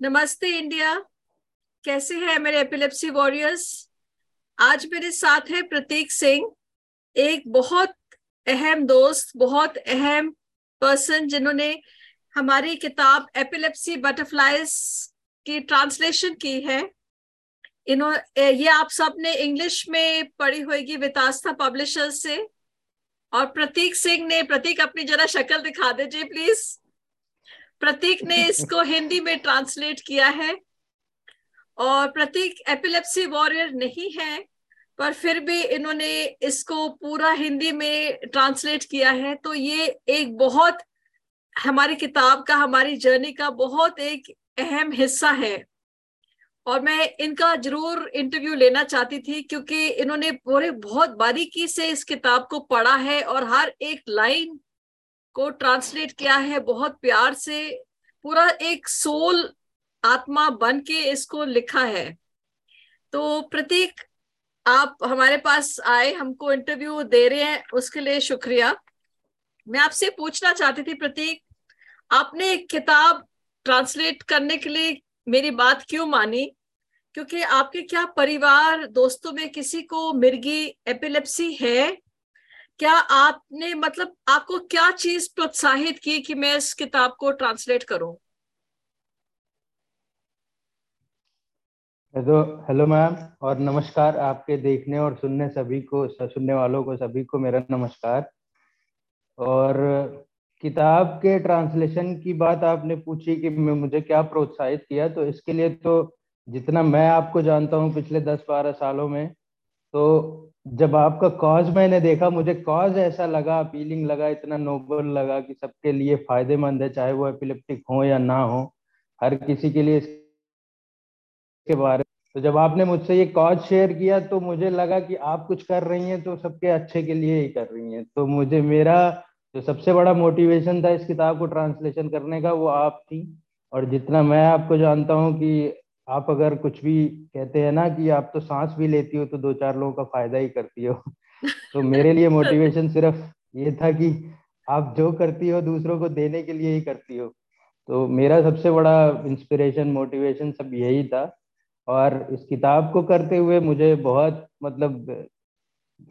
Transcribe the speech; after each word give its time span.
नमस्ते 0.00 0.48
इंडिया। 0.48 0.94
कैसे 1.84 2.14
हैं 2.14 2.38
मेरे 2.38 2.60
एपिलेप्सी 2.60 3.10
वॉरियर्स? 3.10 3.88
आज 4.58 4.86
मेरे 4.86 5.10
साथ 5.10 5.40
है 5.50 5.62
प्रतीक 5.62 6.12
सिंह, 6.12 6.50
एक 7.16 7.42
बहुत 7.46 7.94
अहम 8.46 8.86
दोस्त, 8.86 9.32
बहुत 9.36 9.76
अहम 9.76 10.30
पर्सन 10.80 11.28
जिन्होंने 11.28 11.80
हमारी 12.34 12.76
किताब 12.76 13.26
एपिलेप्सी 13.36 13.96
बटरफ्लाइज 13.96 14.72
की 15.46 15.60
ट्रांसलेशन 15.60 16.34
की 16.34 16.60
है। 16.60 16.82
इन्होंने 17.86 18.50
ये 18.50 18.68
आप 18.68 18.90
सबने 18.90 19.34
इंग्लिश 19.34 19.88
में 19.88 20.30
पढ़ी 20.30 20.60
होगी 20.60 20.96
वितास्था 20.96 21.52
पब्लिशर्स 21.52 22.22
से। 22.22 22.48
और 23.32 23.46
प्रतीक 23.46 23.96
सिंह 23.96 24.26
ने 24.26 24.42
प्रतीक 24.42 24.80
अपनी 24.80 25.04
जरा 25.04 25.26
शक्ल 25.26 25.58
दिखा 25.58 25.92
दीजिए 25.92 26.24
प्लीज़ 26.24 26.78
प्रतीक 27.80 28.22
ने 28.22 28.36
इसको 28.48 28.82
हिंदी 28.82 29.20
में 29.20 29.38
ट्रांसलेट 29.38 30.00
किया 30.00 30.28
है। 30.28 30.56
और 31.78 32.10
प्रतीक 32.10 32.60
एपिलेप्सी 32.68 33.26
वॉरियर 33.26 33.70
नहीं 33.72 34.10
है 34.20 34.44
पर 34.98 35.12
फिर 35.12 35.40
भी 35.40 35.62
इन्होंने 35.62 36.36
इसको 36.42 36.88
पूरा 36.88 37.30
हिंदी 37.32 37.72
में 37.72 38.18
ट्रांसलेट 38.32 38.84
किया 38.84 39.10
है। 39.10 39.34
तो 39.34 39.54
ये 39.54 39.86
एक 40.08 40.36
बहुत 40.36 40.78
हमारी 41.56 41.94
किताब 41.96 42.42
का 42.42 42.56
हमारी 42.56 42.96
जर्नी 42.96 43.32
का 43.32 43.50
बहुत 43.50 43.98
एक 43.98 44.30
अहम 44.58 44.92
हिस्सा 44.92 45.30
है। 45.30 45.71
और 46.66 46.80
मैं 46.80 47.08
इनका 47.20 47.54
ज़रूर 47.56 48.08
इंटरव्यू 48.08 48.54
लेना 48.54 48.82
चाहती 48.84 49.18
थी 49.18 49.42
क्योंकि 49.42 49.86
इन्होंने 49.86 50.30
पूरे 50.30 50.70
बहुत 50.70 51.10
बारीकी 51.10 51.66
से 51.68 51.86
इस 51.86 52.04
किताब 52.04 52.46
को 52.50 52.60
पढ़ा 52.60 52.94
है 52.96 53.22
और 53.22 53.44
हर 53.44 53.72
एक 53.82 54.02
लाइन 54.08 54.58
को 55.36 55.48
ट्रांसलेट 55.50 56.12
किया 56.12 56.36
है 56.36 56.60
बहुत 56.60 56.98
प्यार 57.02 57.34
से। 57.34 57.84
पूरा 58.24 58.48
एक 58.62 58.88
सोल 58.88 59.48
आत्मा 60.04 60.48
बन 60.50 60.80
के 60.80 60.98
इसको 61.10 61.44
लिखा 61.44 61.84
है। 61.84 62.10
तो 63.12 63.40
प्रतीक, 63.42 64.00
आप 64.66 64.96
हमारे 65.04 65.36
पास 65.36 65.80
आए, 65.86 66.12
हमको 66.12 66.52
इंटरव्यू 66.52 67.02
दे 67.02 67.28
रहे 67.28 67.42
हैं, 67.42 67.62
उसके 67.74 68.00
लिए 68.00 68.20
शुक्रिया। 68.20 68.74
मैं 69.66 69.80
आपसे 69.80 70.10
पूछना 70.10 70.52
चाहती 70.52 70.82
थी, 70.82 70.94
प्रतीक, 70.94 71.42
आपने 72.10 72.56
किताब 72.56 73.26
ट्रांसलेट 73.66 74.22
करने 74.22 74.56
के 74.56 74.68
लिए 74.68 75.00
मेरी 75.28 75.50
बात 75.50 75.84
क्यों 75.88 76.06
मानी? 76.06 76.50
क्योंकि 77.14 77.42
आपके 77.42 77.82
क्या 77.82 78.04
परिवार, 78.06 78.86
दोस्तों 78.86 79.32
में 79.32 79.48
किसी 79.50 79.82
को 79.82 80.12
मिर्गी 80.12 80.64
एपिलेप्सी 80.88 81.52
है? 81.54 81.90
क्या 82.78 82.92
आपने 82.92 83.72
मतलब 83.74 84.14
आपको 84.28 84.58
क्या 84.66 84.90
चीज़ 84.90 85.28
प्रोत्साहित 85.36 85.98
की 85.98 86.20
कि 86.20 86.34
मैं 86.34 86.56
इस 86.56 86.72
किताब 86.74 87.16
को 87.18 87.30
ट्रांसलेट 87.32 87.82
करूँ? 87.82 88.14
हेलो 92.14 92.40
हेलो 92.68 92.86
मैम, 92.86 93.16
और 93.42 93.58
नमस्कार 93.58 94.16
आपके 94.18 94.56
देखने 94.56 94.98
और 94.98 95.14
सुनने 95.16 95.48
सभी 95.48 95.80
को, 95.82 96.06
सुनने 96.08 96.54
वालों 96.54 96.82
को, 96.84 96.96
सभी 96.96 97.24
को 97.24 97.38
मेरा 97.38 97.62
नमस्कार। 97.70 98.30
और 99.38 99.76
किताब 100.62 101.06
के 101.18 101.38
ट्रांसलेशन 101.38 102.14
की 102.20 102.32
बात 102.34 102.64
आपने 102.64 102.96
पूछी 102.96 103.36
कि 103.36 103.50
मुझे 103.50 104.00
क्या 104.00 104.22
प्रोत्साहित 104.22 104.84
किया 104.88 105.08
तो 105.08 105.24
इसके 105.26 105.52
लिए 105.52 105.70
तो 105.76 106.02
जितना 106.48 106.82
मैं 106.82 107.08
आपको 107.08 107.42
जानता 107.42 107.76
हूँ 107.76 107.92
पिछले 107.94 108.20
दस 108.22 108.44
बारह 108.48 108.72
सालों 108.74 109.08
में 109.08 109.28
तो 109.94 110.48
जब 110.70 110.94
आपका 110.96 111.28
कॉज 111.36 111.68
मैंने 111.76 112.00
देखा, 112.00 112.28
मुझे 112.30 112.54
कॉज 112.56 112.98
ऐसा 112.98 113.26
लगा 113.26 113.58
अपीलिंग 113.60 114.06
लगा, 114.06 114.28
इतना 114.28 114.56
नोबल 114.56 115.06
लगा 115.08 115.40
कि 115.40 115.54
सबके 115.54 115.92
लिए 115.92 116.16
फ़ायदेमंद 116.28 116.82
है, 116.82 116.88
चाहे 116.88 117.12
वो 117.12 117.28
एपिलेप्टिक 117.28 117.82
हो 117.90 118.02
या 118.04 118.18
ना 118.18 118.38
हो, 118.42 118.72
हर 119.20 119.34
किसी 119.36 119.70
के 119.72 119.82
लिए 119.82 119.98
इसके 119.98 121.74
बारे 121.76 122.04
तो 122.34 122.40
जब 122.40 122.56
आपने 122.56 122.84
मुझसे 122.84 123.14
ये 123.14 123.26
कॉज 123.28 123.58
शेयर 123.60 123.92
किया 123.92 124.18
तो 124.20 124.40
मुझे 124.40 124.70
लगा 124.70 124.98
कि 125.00 125.14
आप 125.14 125.44
कुछ 125.48 125.62
कर 125.62 125.82
रही 125.84 126.08
हैं 126.08 126.22
तो 126.22 126.36
सबके 126.36 126.66
अच्छे 126.68 127.02
के 127.02 127.14
लिए 127.14 127.40
ही 127.40 127.48
कर 127.48 127.66
रही 127.66 127.92
हैं। 127.92 128.04
तो 128.16 128.26
मुझे 128.26 128.60
मेरा 128.62 128.94
जो 129.54 129.60
सबसे 129.60 129.92
बड़ा 129.92 130.12
मोटिवेशन 130.14 130.82
था 130.84 130.90
इस 130.90 131.04
किताब 131.06 131.38
को 131.38 131.46
ट्रांसलेशन 131.46 132.08
करने 132.08 132.40
का, 132.42 132.52
वो 132.52 132.66
आप 132.66 133.02
थी। 133.06 133.38
और 133.72 133.84
जितना 133.84 134.22
मैं 134.22 134.44
आपको 134.46 134.76
जानता 134.76 135.14
हूँ 135.14 135.32
कि 135.34 135.81
आप 136.08 136.26
अगर 136.30 136.54
कुछ 136.54 136.84
भी 136.84 137.06
कहते 137.08 137.62
हैं 137.62 137.72
ना 137.72 137.88
कि 137.88 138.08
आप 138.08 138.30
तो 138.34 138.40
सांस 138.40 138.74
भी 138.78 138.88
लेती 138.88 139.16
हो 139.16 139.24
तो 139.26 139.38
दो 139.38 139.52
चार 139.52 139.76
लोगों 139.76 139.92
का 139.92 140.04
फ़ायदा 140.04 140.38
ही 140.38 140.48
करती 140.48 140.84
हो। 140.84 141.02
तो 141.72 141.82
मेरे 141.82 142.12
लिए 142.12 142.28
मोटिवेशन 142.28 142.88
सिर्फ़ 142.88 143.16
ये 143.56 143.72
था 143.72 143.92
कि 143.92 144.32
आप 144.68 144.94
जो 144.98 145.12
करती 145.12 145.48
हो, 145.48 145.60
दूसरों 145.60 145.98
को 145.98 146.08
देने 146.08 146.42
के 146.42 146.52
लिए 146.52 146.74
ही 146.74 146.80
करती 146.80 147.16
हो। 147.16 147.28
तो 147.88 148.06
मेरा 148.08 148.42
सबसे 148.42 148.70
बड़ा 148.70 149.22
इंस्पिरेशन 149.26 149.88
मोटिवेशन 149.88 150.52
सब 150.52 150.74
यही 150.74 151.04
था। 151.04 151.38
और 151.88 152.26
इस 152.32 152.44
किताब 152.44 152.92
को 152.92 153.02
करते 153.02 153.36
हुए 153.36 153.60
मुझे 153.60 153.94
बहुत 153.94 154.46
मतलब 154.64 155.06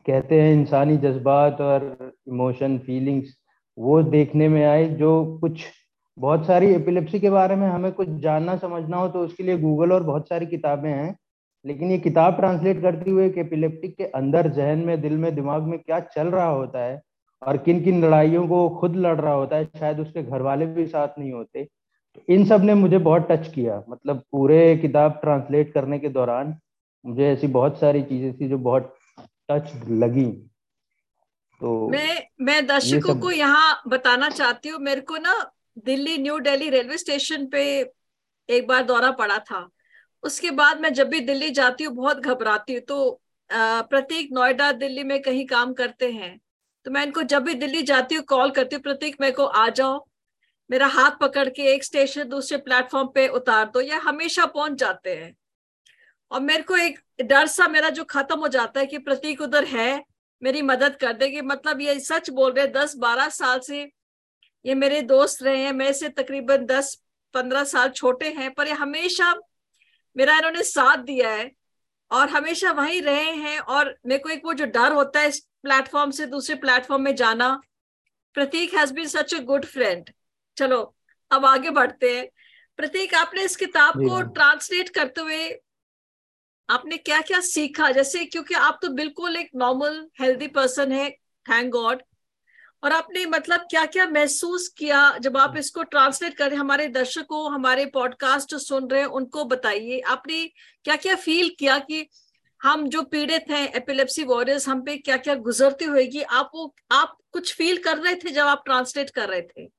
कहते 0.05 0.41
हैं 0.41 0.53
इंसानी 0.53 0.97
जज्बात 0.97 1.61
और 1.61 2.13
इमोशन 2.27 2.77
फीलिंग्स 2.77 3.37
वो 3.77 4.03
देखने 4.03 4.47
में 4.49 4.65
आए 4.65 4.87
जो 4.89 5.37
कुछ 5.37 5.65
बहुत 6.17 6.45
सारी 6.47 6.73
एपिलेप्सी 6.73 7.19
के 7.19 7.29
बारे 7.29 7.55
में 7.55 7.67
हमें 7.67 7.91
कुछ 7.91 8.09
जानना 8.21 8.55
समझना 8.57 8.97
हो 8.97 9.07
तो 9.07 9.19
उसके 9.19 9.43
लिए 9.43 9.57
गूगल 9.57 9.91
और 9.91 10.03
बहुत 10.03 10.27
सारी 10.29 10.45
किताबें 10.45 10.89
हैं। 10.89 11.15
लेकिन 11.65 11.91
ये 11.91 11.97
किताब 11.99 12.35
ट्रांसलेट 12.35 12.81
करती 12.81 13.11
हुए 13.11 13.27
एपिलेप्टिक 13.37 13.95
के 13.97 14.05
अंदर 14.13 14.47
जहन 14.51 14.79
में 14.79 15.01
दिल 15.01 15.17
में 15.17 15.33
दिमाग 15.35 15.63
में 15.63 15.77
क्या 15.79 15.99
चल 15.99 16.27
रहा 16.27 16.47
होता 16.47 16.79
है 16.79 17.01
और 17.41 17.57
किन 17.57 17.83
किन 17.83 18.03
लड़ाइयों 18.03 18.47
को 18.47 18.67
खुद 18.79 18.95
लड़ 18.95 19.19
रहा 19.19 19.33
होता 19.33 19.55
है 19.55 19.65
शायद 19.79 19.99
उसके 19.99 20.23
घर 20.23 20.41
वाले 20.41 20.65
भी 20.65 20.85
साथ 20.87 21.19
नहीं 21.19 21.31
होते। 21.31 21.67
इन 22.29 22.45
सबने 22.45 22.73
मुझे 22.73 22.97
बहुत 22.99 23.27
टच 23.31 23.47
किया। 23.47 23.81
मतलब 23.89 24.21
पूरे 24.31 24.75
किताब 24.77 25.19
ट्रांसलेट 25.21 25.73
करने 25.73 25.99
के 25.99 26.09
दौरान 26.09 26.55
मुझे 27.05 27.27
ऐसी 27.27 27.47
बहुत 27.49 27.79
सारी 27.79 28.01
चीज़ें 28.03 28.33
थी 28.33 28.49
जो 28.49 28.57
बहुत 28.59 28.93
टच 29.51 29.71
लगी। 29.89 30.25
तो 31.61 31.87
मैं 31.89 32.21
मैं 32.41 32.65
दर्शकों 32.67 33.15
को 33.15 33.31
यहाँ 33.31 33.81
बताना 33.87 34.29
चाहती 34.31 34.69
हूँ 34.69 34.79
मेरे 34.79 35.01
को 35.01 35.17
ना 35.17 35.33
Delhi, 35.77 36.17
new 36.17 36.39
Delhi 36.39 36.69
railway 36.69 36.97
station 36.97 37.45
पे 37.45 37.63
एक 38.49 38.67
बार 38.67 38.83
दौरा 38.83 39.11
पड़ा 39.11 39.37
था। 39.39 39.67
उसके 40.23 40.51
बाद 40.51 40.79
मैं 40.81 40.93
जब 40.93 41.09
भी 41.09 41.19
दिल्ली 41.19 41.49
जाती 41.49 41.83
हूँ, 41.83 41.95
बहुत 41.95 42.17
घबराती 42.17 42.73
हूँ। 42.73 42.81
तो 42.81 43.19
प्रतीक 43.49 44.29
नोएडा 44.33 44.71
दिल्ली 44.73 45.03
में 45.03 45.21
कहीं 45.21 45.45
काम 45.47 45.73
करते 45.73 46.11
हैं। 46.11 46.39
तो 46.85 46.91
मैं 46.91 47.03
इनको 47.05 47.23
जब 47.23 47.43
भी 47.43 47.53
दिल्ली 47.53 47.81
जाती 47.83 48.15
हूँ, 48.15 48.23
कॉल 48.23 48.51
करती 48.51 48.75
हूँ, 48.75 48.83
प्रतीक, 48.83 49.15
मेरे 49.21 49.33
को 49.33 49.45
आ 49.45 49.67
जाओ। 49.69 50.05
मेरा 50.69 50.87
हाथ 50.87 51.11
पकड़ 51.21 51.47
के 51.49 51.63
एक 51.73 51.83
स्टेशन 51.83 52.27
दूसरे 52.29 52.57
प्लेटफॉर्म 52.57 53.07
पे 53.07 53.27
उतार 53.27 53.65
दो। 53.65 53.81
या 53.81 53.97
हमेशा 53.99 54.45
पहुँच 54.45 54.73
जाते 54.73 55.15
हैं। 55.15 55.35
और 56.31 56.41
मेरे 56.41 56.63
को 56.63 56.75
एक 56.77 56.99
डर 57.21 57.47
सा 57.47 57.67
मेरा 57.67 57.89
जो 57.89 58.03
खत्म 58.03 58.39
हो 58.39 58.47
जाता 58.47 58.79
है 58.79 58.85
कि 58.85 58.97
प्रतीक 58.97 59.41
उधर 59.41 59.65
है, 59.65 60.03
मेरी 60.41 60.61
मदद 60.61 60.95
कर 60.95 61.13
देगी। 61.13 61.41
मतलब 61.41 61.81
ये 61.81 61.99
सच 61.99 62.29
बोल 62.29 62.51
रहे 62.51 62.67
दस 62.67 62.95
बारह 62.97 63.29
साल 63.29 63.59
से 63.59 63.83
ये 64.65 64.75
मेरे 64.75 65.01
दोस्त 65.01 65.43
रहे 65.43 65.63
हैं 65.63 65.71
मेरे 65.73 65.93
से 65.93 66.09
तकरीबन 66.09 66.65
दस 66.65 66.93
पंद्रह 67.33 67.63
साल 67.63 67.89
छोटे 67.89 68.29
हैं 68.29 68.51
पर 68.53 68.67
ये 68.67 68.73
हमेशा 68.73 69.33
मेरा 70.15 70.37
इन्होंने 70.37 70.63
साथ 70.63 70.97
दिया 70.97 71.29
है 71.29 71.51
और 72.11 72.29
हमेशा 72.29 72.71
वहीं 72.71 73.01
रहे 73.01 73.31
हैं 73.31 73.59
और 73.59 73.95
मेरे 74.05 74.23
को 74.23 74.29
एक 74.29 74.41
वो 74.45 74.53
जो 74.53 74.65
डर 74.65 74.91
होता 74.91 75.19
है 75.19 75.27
इस 75.29 75.39
प्लेटफॉर्म 75.63 76.11
से 76.11 76.25
दूसरे 76.25 76.55
प्लेटफॉर्म 76.55 77.03
में 77.03 77.15
जाना 77.15 77.49
Prateek 78.33 78.73
has 78.73 78.93
been 78.93 79.07
such 79.07 79.33
a 79.33 79.39
good 79.43 79.65
friend 79.65 80.09
चलो 80.57 80.95
अब 81.31 81.45
आगे 81.45 81.69
बढ़ते 81.69 82.17
हैं। 82.17 82.27
प्रतीक 82.77 83.13
आपने 83.15 83.43
इस 83.43 83.55
किताब 83.55 83.93
को 83.97 84.21
ट्रांसलेट 84.21 84.89
करते 84.89 85.21
हुए 85.21 85.49
आपने 86.69 86.97
क्या 86.97 87.21
क्या 87.21 87.39
सीखा? 87.39 87.91
जैसे 87.91 88.25
क्योंकि 88.25 88.53
आप 88.53 88.79
तो 88.81 88.89
बिल्कुल 88.89 89.37
एक 89.37 89.49
नॉर्मल 89.55 90.07
हेल्दी 90.21 90.47
पर्सन 90.47 90.91
है 90.91 91.09
थैंक 91.45 91.71
गॉड 91.71 92.01
और 92.83 92.91
आपने 92.91 93.25
मतलब 93.25 93.59
क्या 93.59 93.85
क्या 93.85 94.05
महसूस 94.05 94.67
किया 94.67 95.17
जब 95.17 95.37
आप 95.37 95.57
इसको 95.57 95.83
ट्रांसलेट 95.83 96.33
कर 96.33 96.49
रहे 96.49 96.59
हमारे 96.59 96.87
दर्शकों 96.87 97.53
हमारे 97.53 97.85
पॉडकास्ट 97.85 98.55
सुन 98.55 98.87
रहे 98.87 98.99
हैं 98.99 99.07
उनको 99.07 99.45
बताइए। 99.45 99.99
आपने 99.99 100.47
क्या 100.83 100.95
क्या 100.95 101.15
फील 101.15 101.55
किया 101.59 101.77
कि 101.79 102.07
हम 102.63 102.87
जो 102.87 103.01
पीड़ित 103.01 103.45
हैं 103.51 103.73
एपिलेप्सी 103.73 104.23
वॉरियर्स 104.23 104.69
हम 104.69 104.81
पे 104.81 104.97
क्या 104.97 105.17
क्या 105.17 105.35
गुजरती 105.35 105.85
होगी 105.85 106.21
आप 106.21 106.51
वो 106.55 106.75
आप 106.91 107.17
कुछ 107.31 107.55
फील 107.55 107.77
कर 107.77 107.97
रहे 107.97 108.15
थे 108.15 108.31
जब 108.31 108.43
आप 108.43 108.61
ट्रांसलेट 108.65 109.09
कर 109.09 109.29
रहे 109.29 109.41
थे? 109.41 109.69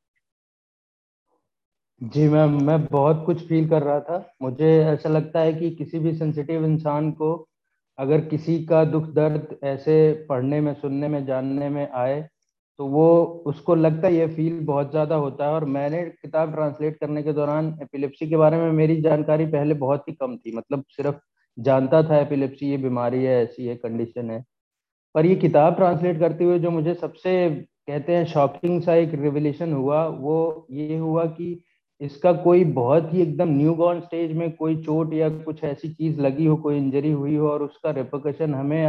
जी 2.02 2.28
मैम 2.28 2.64
मैं 2.64 2.84
बहुत 2.84 3.22
कुछ 3.26 3.48
फील 3.48 3.68
कर 3.68 3.82
रहा 3.82 4.00
था। 4.00 4.34
मुझे 4.42 4.84
ऐसा 4.84 5.08
लगता 5.08 5.40
है 5.40 5.52
कि 5.52 5.70
किसी 5.70 5.98
भी 5.98 6.14
सेंसिटिव 6.14 6.64
इंसान 6.64 7.12
को 7.12 7.48
अगर 7.98 8.20
किसी 8.20 8.64
का 8.64 8.84
दुख 8.84 9.04
दर्द 9.04 9.58
ऐसे 9.64 10.26
पढ़ने 10.28 10.60
में 10.60 10.74
सुनने 10.74 11.08
में 11.08 11.26
जानने 11.26 11.68
में 11.68 11.90
आए 11.90 12.28
तो 12.82 12.86
वो, 12.86 13.42
उसको 13.46 13.74
लगता 13.74 14.06
है 14.06 14.14
ये 14.14 14.26
फील 14.28 14.58
बहुत 14.66 14.90
ज़्यादा 14.90 15.14
होता 15.14 15.46
है 15.46 15.50
और 15.54 15.64
मैंने 15.64 16.02
किताब 16.22 16.54
ट्रांसलेट 16.54 16.96
करने 17.00 17.22
के 17.22 17.32
दौरान 17.32 17.66
एपिलेप्सी 17.82 18.28
के 18.28 18.36
बारे 18.36 18.56
में 18.56 18.72
मेरी 18.72 19.00
जानकारी 19.02 19.46
पहले 19.46 19.74
बहुत 19.74 20.08
ही 20.08 20.12
कम 20.14 20.36
थी। 20.36 20.56
मतलब 20.56 20.82
सिर्फ़ 20.88 21.16
जानता 21.58 22.02
था 22.02 22.18
एपिलेप्सी 22.20 22.70
ये 22.70 22.76
बीमारी 22.76 23.22
है, 23.24 23.42
ऐसी 23.42 23.66
है 23.66 23.76
कंडीशन 23.76 24.30
है। 24.30 24.42
पर 25.14 25.26
ये 25.26 25.34
किताब 25.36 25.76
ट्रांसलेट 25.76 26.18
करते 26.20 26.44
हुए 26.44 26.58
जो 26.58 26.70
मुझे 26.70 26.94
सबसे 26.94 27.48
कहते 27.88 28.16
हैं 28.16 28.24
शॉकिंग 28.26 28.80
सा 28.82 28.94
एक 28.94 29.14
रिवलेशन 29.14 29.72
हुआ, 29.72 30.04
वो 30.06 30.66
ये 30.70 30.98
हुआ 30.98 31.24
कि 31.28 31.62
इसका 32.00 32.32
कोई 32.42 32.64
बहुत 32.74 33.14
ही 33.14 33.22
एकदम 33.22 33.56
न्यू 33.56 33.74
बॉर्न 33.74 34.00
स्टेज 34.00 34.32
में 34.36 34.50
कोई 34.56 34.82
चोट 34.82 35.14
या 35.14 35.28
कुछ 35.28 35.64
ऐसी 35.64 35.88
चीज़ 35.90 36.20
लगी 36.20 36.46
हो, 36.46 36.56
कोई 36.56 36.76
इंजरी 36.78 37.12
हुई 37.12 37.36
हो 37.36 37.48
और 37.48 37.62
उसका 37.62 37.90
रिपोकशन 37.92 38.54
हमें 38.54 38.84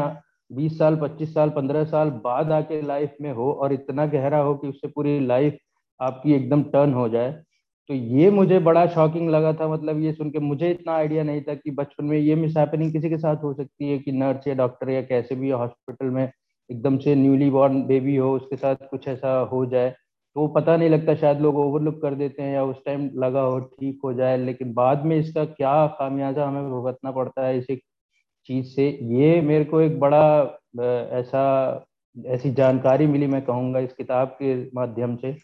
बीस 0.52 0.78
साल, 0.80 0.96
पच्चीस 0.98 1.34
साल, 1.34 1.50
पंद्रह 1.52 1.84
साल 1.86 2.10
बाद 2.24 2.52
आके 2.52 2.82
लाइफ 2.82 3.16
में 3.22 3.32
हो 3.32 3.52
और 3.54 3.74
इतना 3.74 4.06
गहरा 4.08 4.38
हो 4.40 4.54
कि 4.56 4.68
उससे 4.68 4.88
पूरी 4.88 5.20
लाइफ 5.22 5.58
आपकी 6.00 6.34
एकदम 6.34 6.64
टर्न 6.66 6.94
हो 6.94 7.08
जाए 7.10 7.32
तो 7.90 7.94
ये 7.94 8.30
मुझे 8.32 8.60
बड़ा 8.62 8.86
शॉकिंग 8.88 9.30
लगा 9.30 9.52
था। 9.54 9.68
मतलब 9.68 10.00
ये 10.02 10.12
सुन 10.14 10.30
के 10.32 10.40
मुझे 10.40 10.70
इतना 10.72 10.94
आइडिया 10.94 11.24
नहीं 11.24 11.42
था 11.42 11.54
कि 11.56 11.72
बचपन 11.72 12.06
में 12.06 12.18
ये 12.18 12.36
मिस 12.36 12.58
हैपनिंग 12.58 12.92
किसी 12.94 13.10
के 13.10 13.18
साथ 13.18 13.44
हो 13.44 13.54
सकती 13.54 13.92
है 13.92 13.98
कि 14.00 14.12
नर्स 14.14 14.48
या 14.48 14.54
डॉक्टर 14.56 14.90
या 14.90 15.02
कैसे 15.04 15.36
भी 15.36 15.50
हॉस्पिटल 15.52 16.06
में 16.08 16.24
एकदम 16.24 16.98
से 16.98 17.16
न्यूली 17.16 17.50
बॉर्न 17.50 17.82
बेबी 17.88 18.16
हो, 18.16 18.32
उसके 18.36 18.56
साथ 18.56 18.76
कुछ 18.92 19.08
ऐसा 19.08 19.38
हो 19.52 19.66
जाए 19.66 19.90
तो 20.36 20.48
पता 20.50 20.76
नहीं 20.78 20.90
लगता। 20.90 21.16
शायद 21.16 21.42
लोग 21.42 21.58
ओवरलुक 21.58 22.02
कर 22.02 22.16
देते 22.16 22.42
हैं 22.44 22.54
या 22.54 22.64
उस 22.66 22.78
टाइम 22.86 23.10
लगा 23.18 23.42
हो 23.42 23.60
ठीक 23.60 24.00
हो 24.04 24.14
जाए, 24.14 24.38
लेकिन 24.38 24.74
बाद 24.74 25.06
में 25.06 25.18
इसका 25.18 25.46
क्या 25.48 25.76
खामियाजा 26.00 26.48
हमें 26.48 26.70
भुगतना 26.72 27.12
पड़ता 27.14 27.46
है, 27.46 27.58
इसी 27.58 27.76
चीज़ 28.48 28.66
से। 28.66 28.88
ये 29.14 29.42
मेरे 29.42 29.66
को 29.66 29.82
एक 29.82 30.00
बड़ा 30.00 30.26
ऐसा 31.20 31.86
ऐसी 32.16 32.52
जानकारी 32.54 33.08
मिली 33.08 33.28
मैं 33.28 33.42
कहूँगा 33.42 33.80
इस 33.80 33.94
किताब 33.94 34.36
के 34.42 34.56
माध्यम 34.76 35.16
से। 35.16 35.36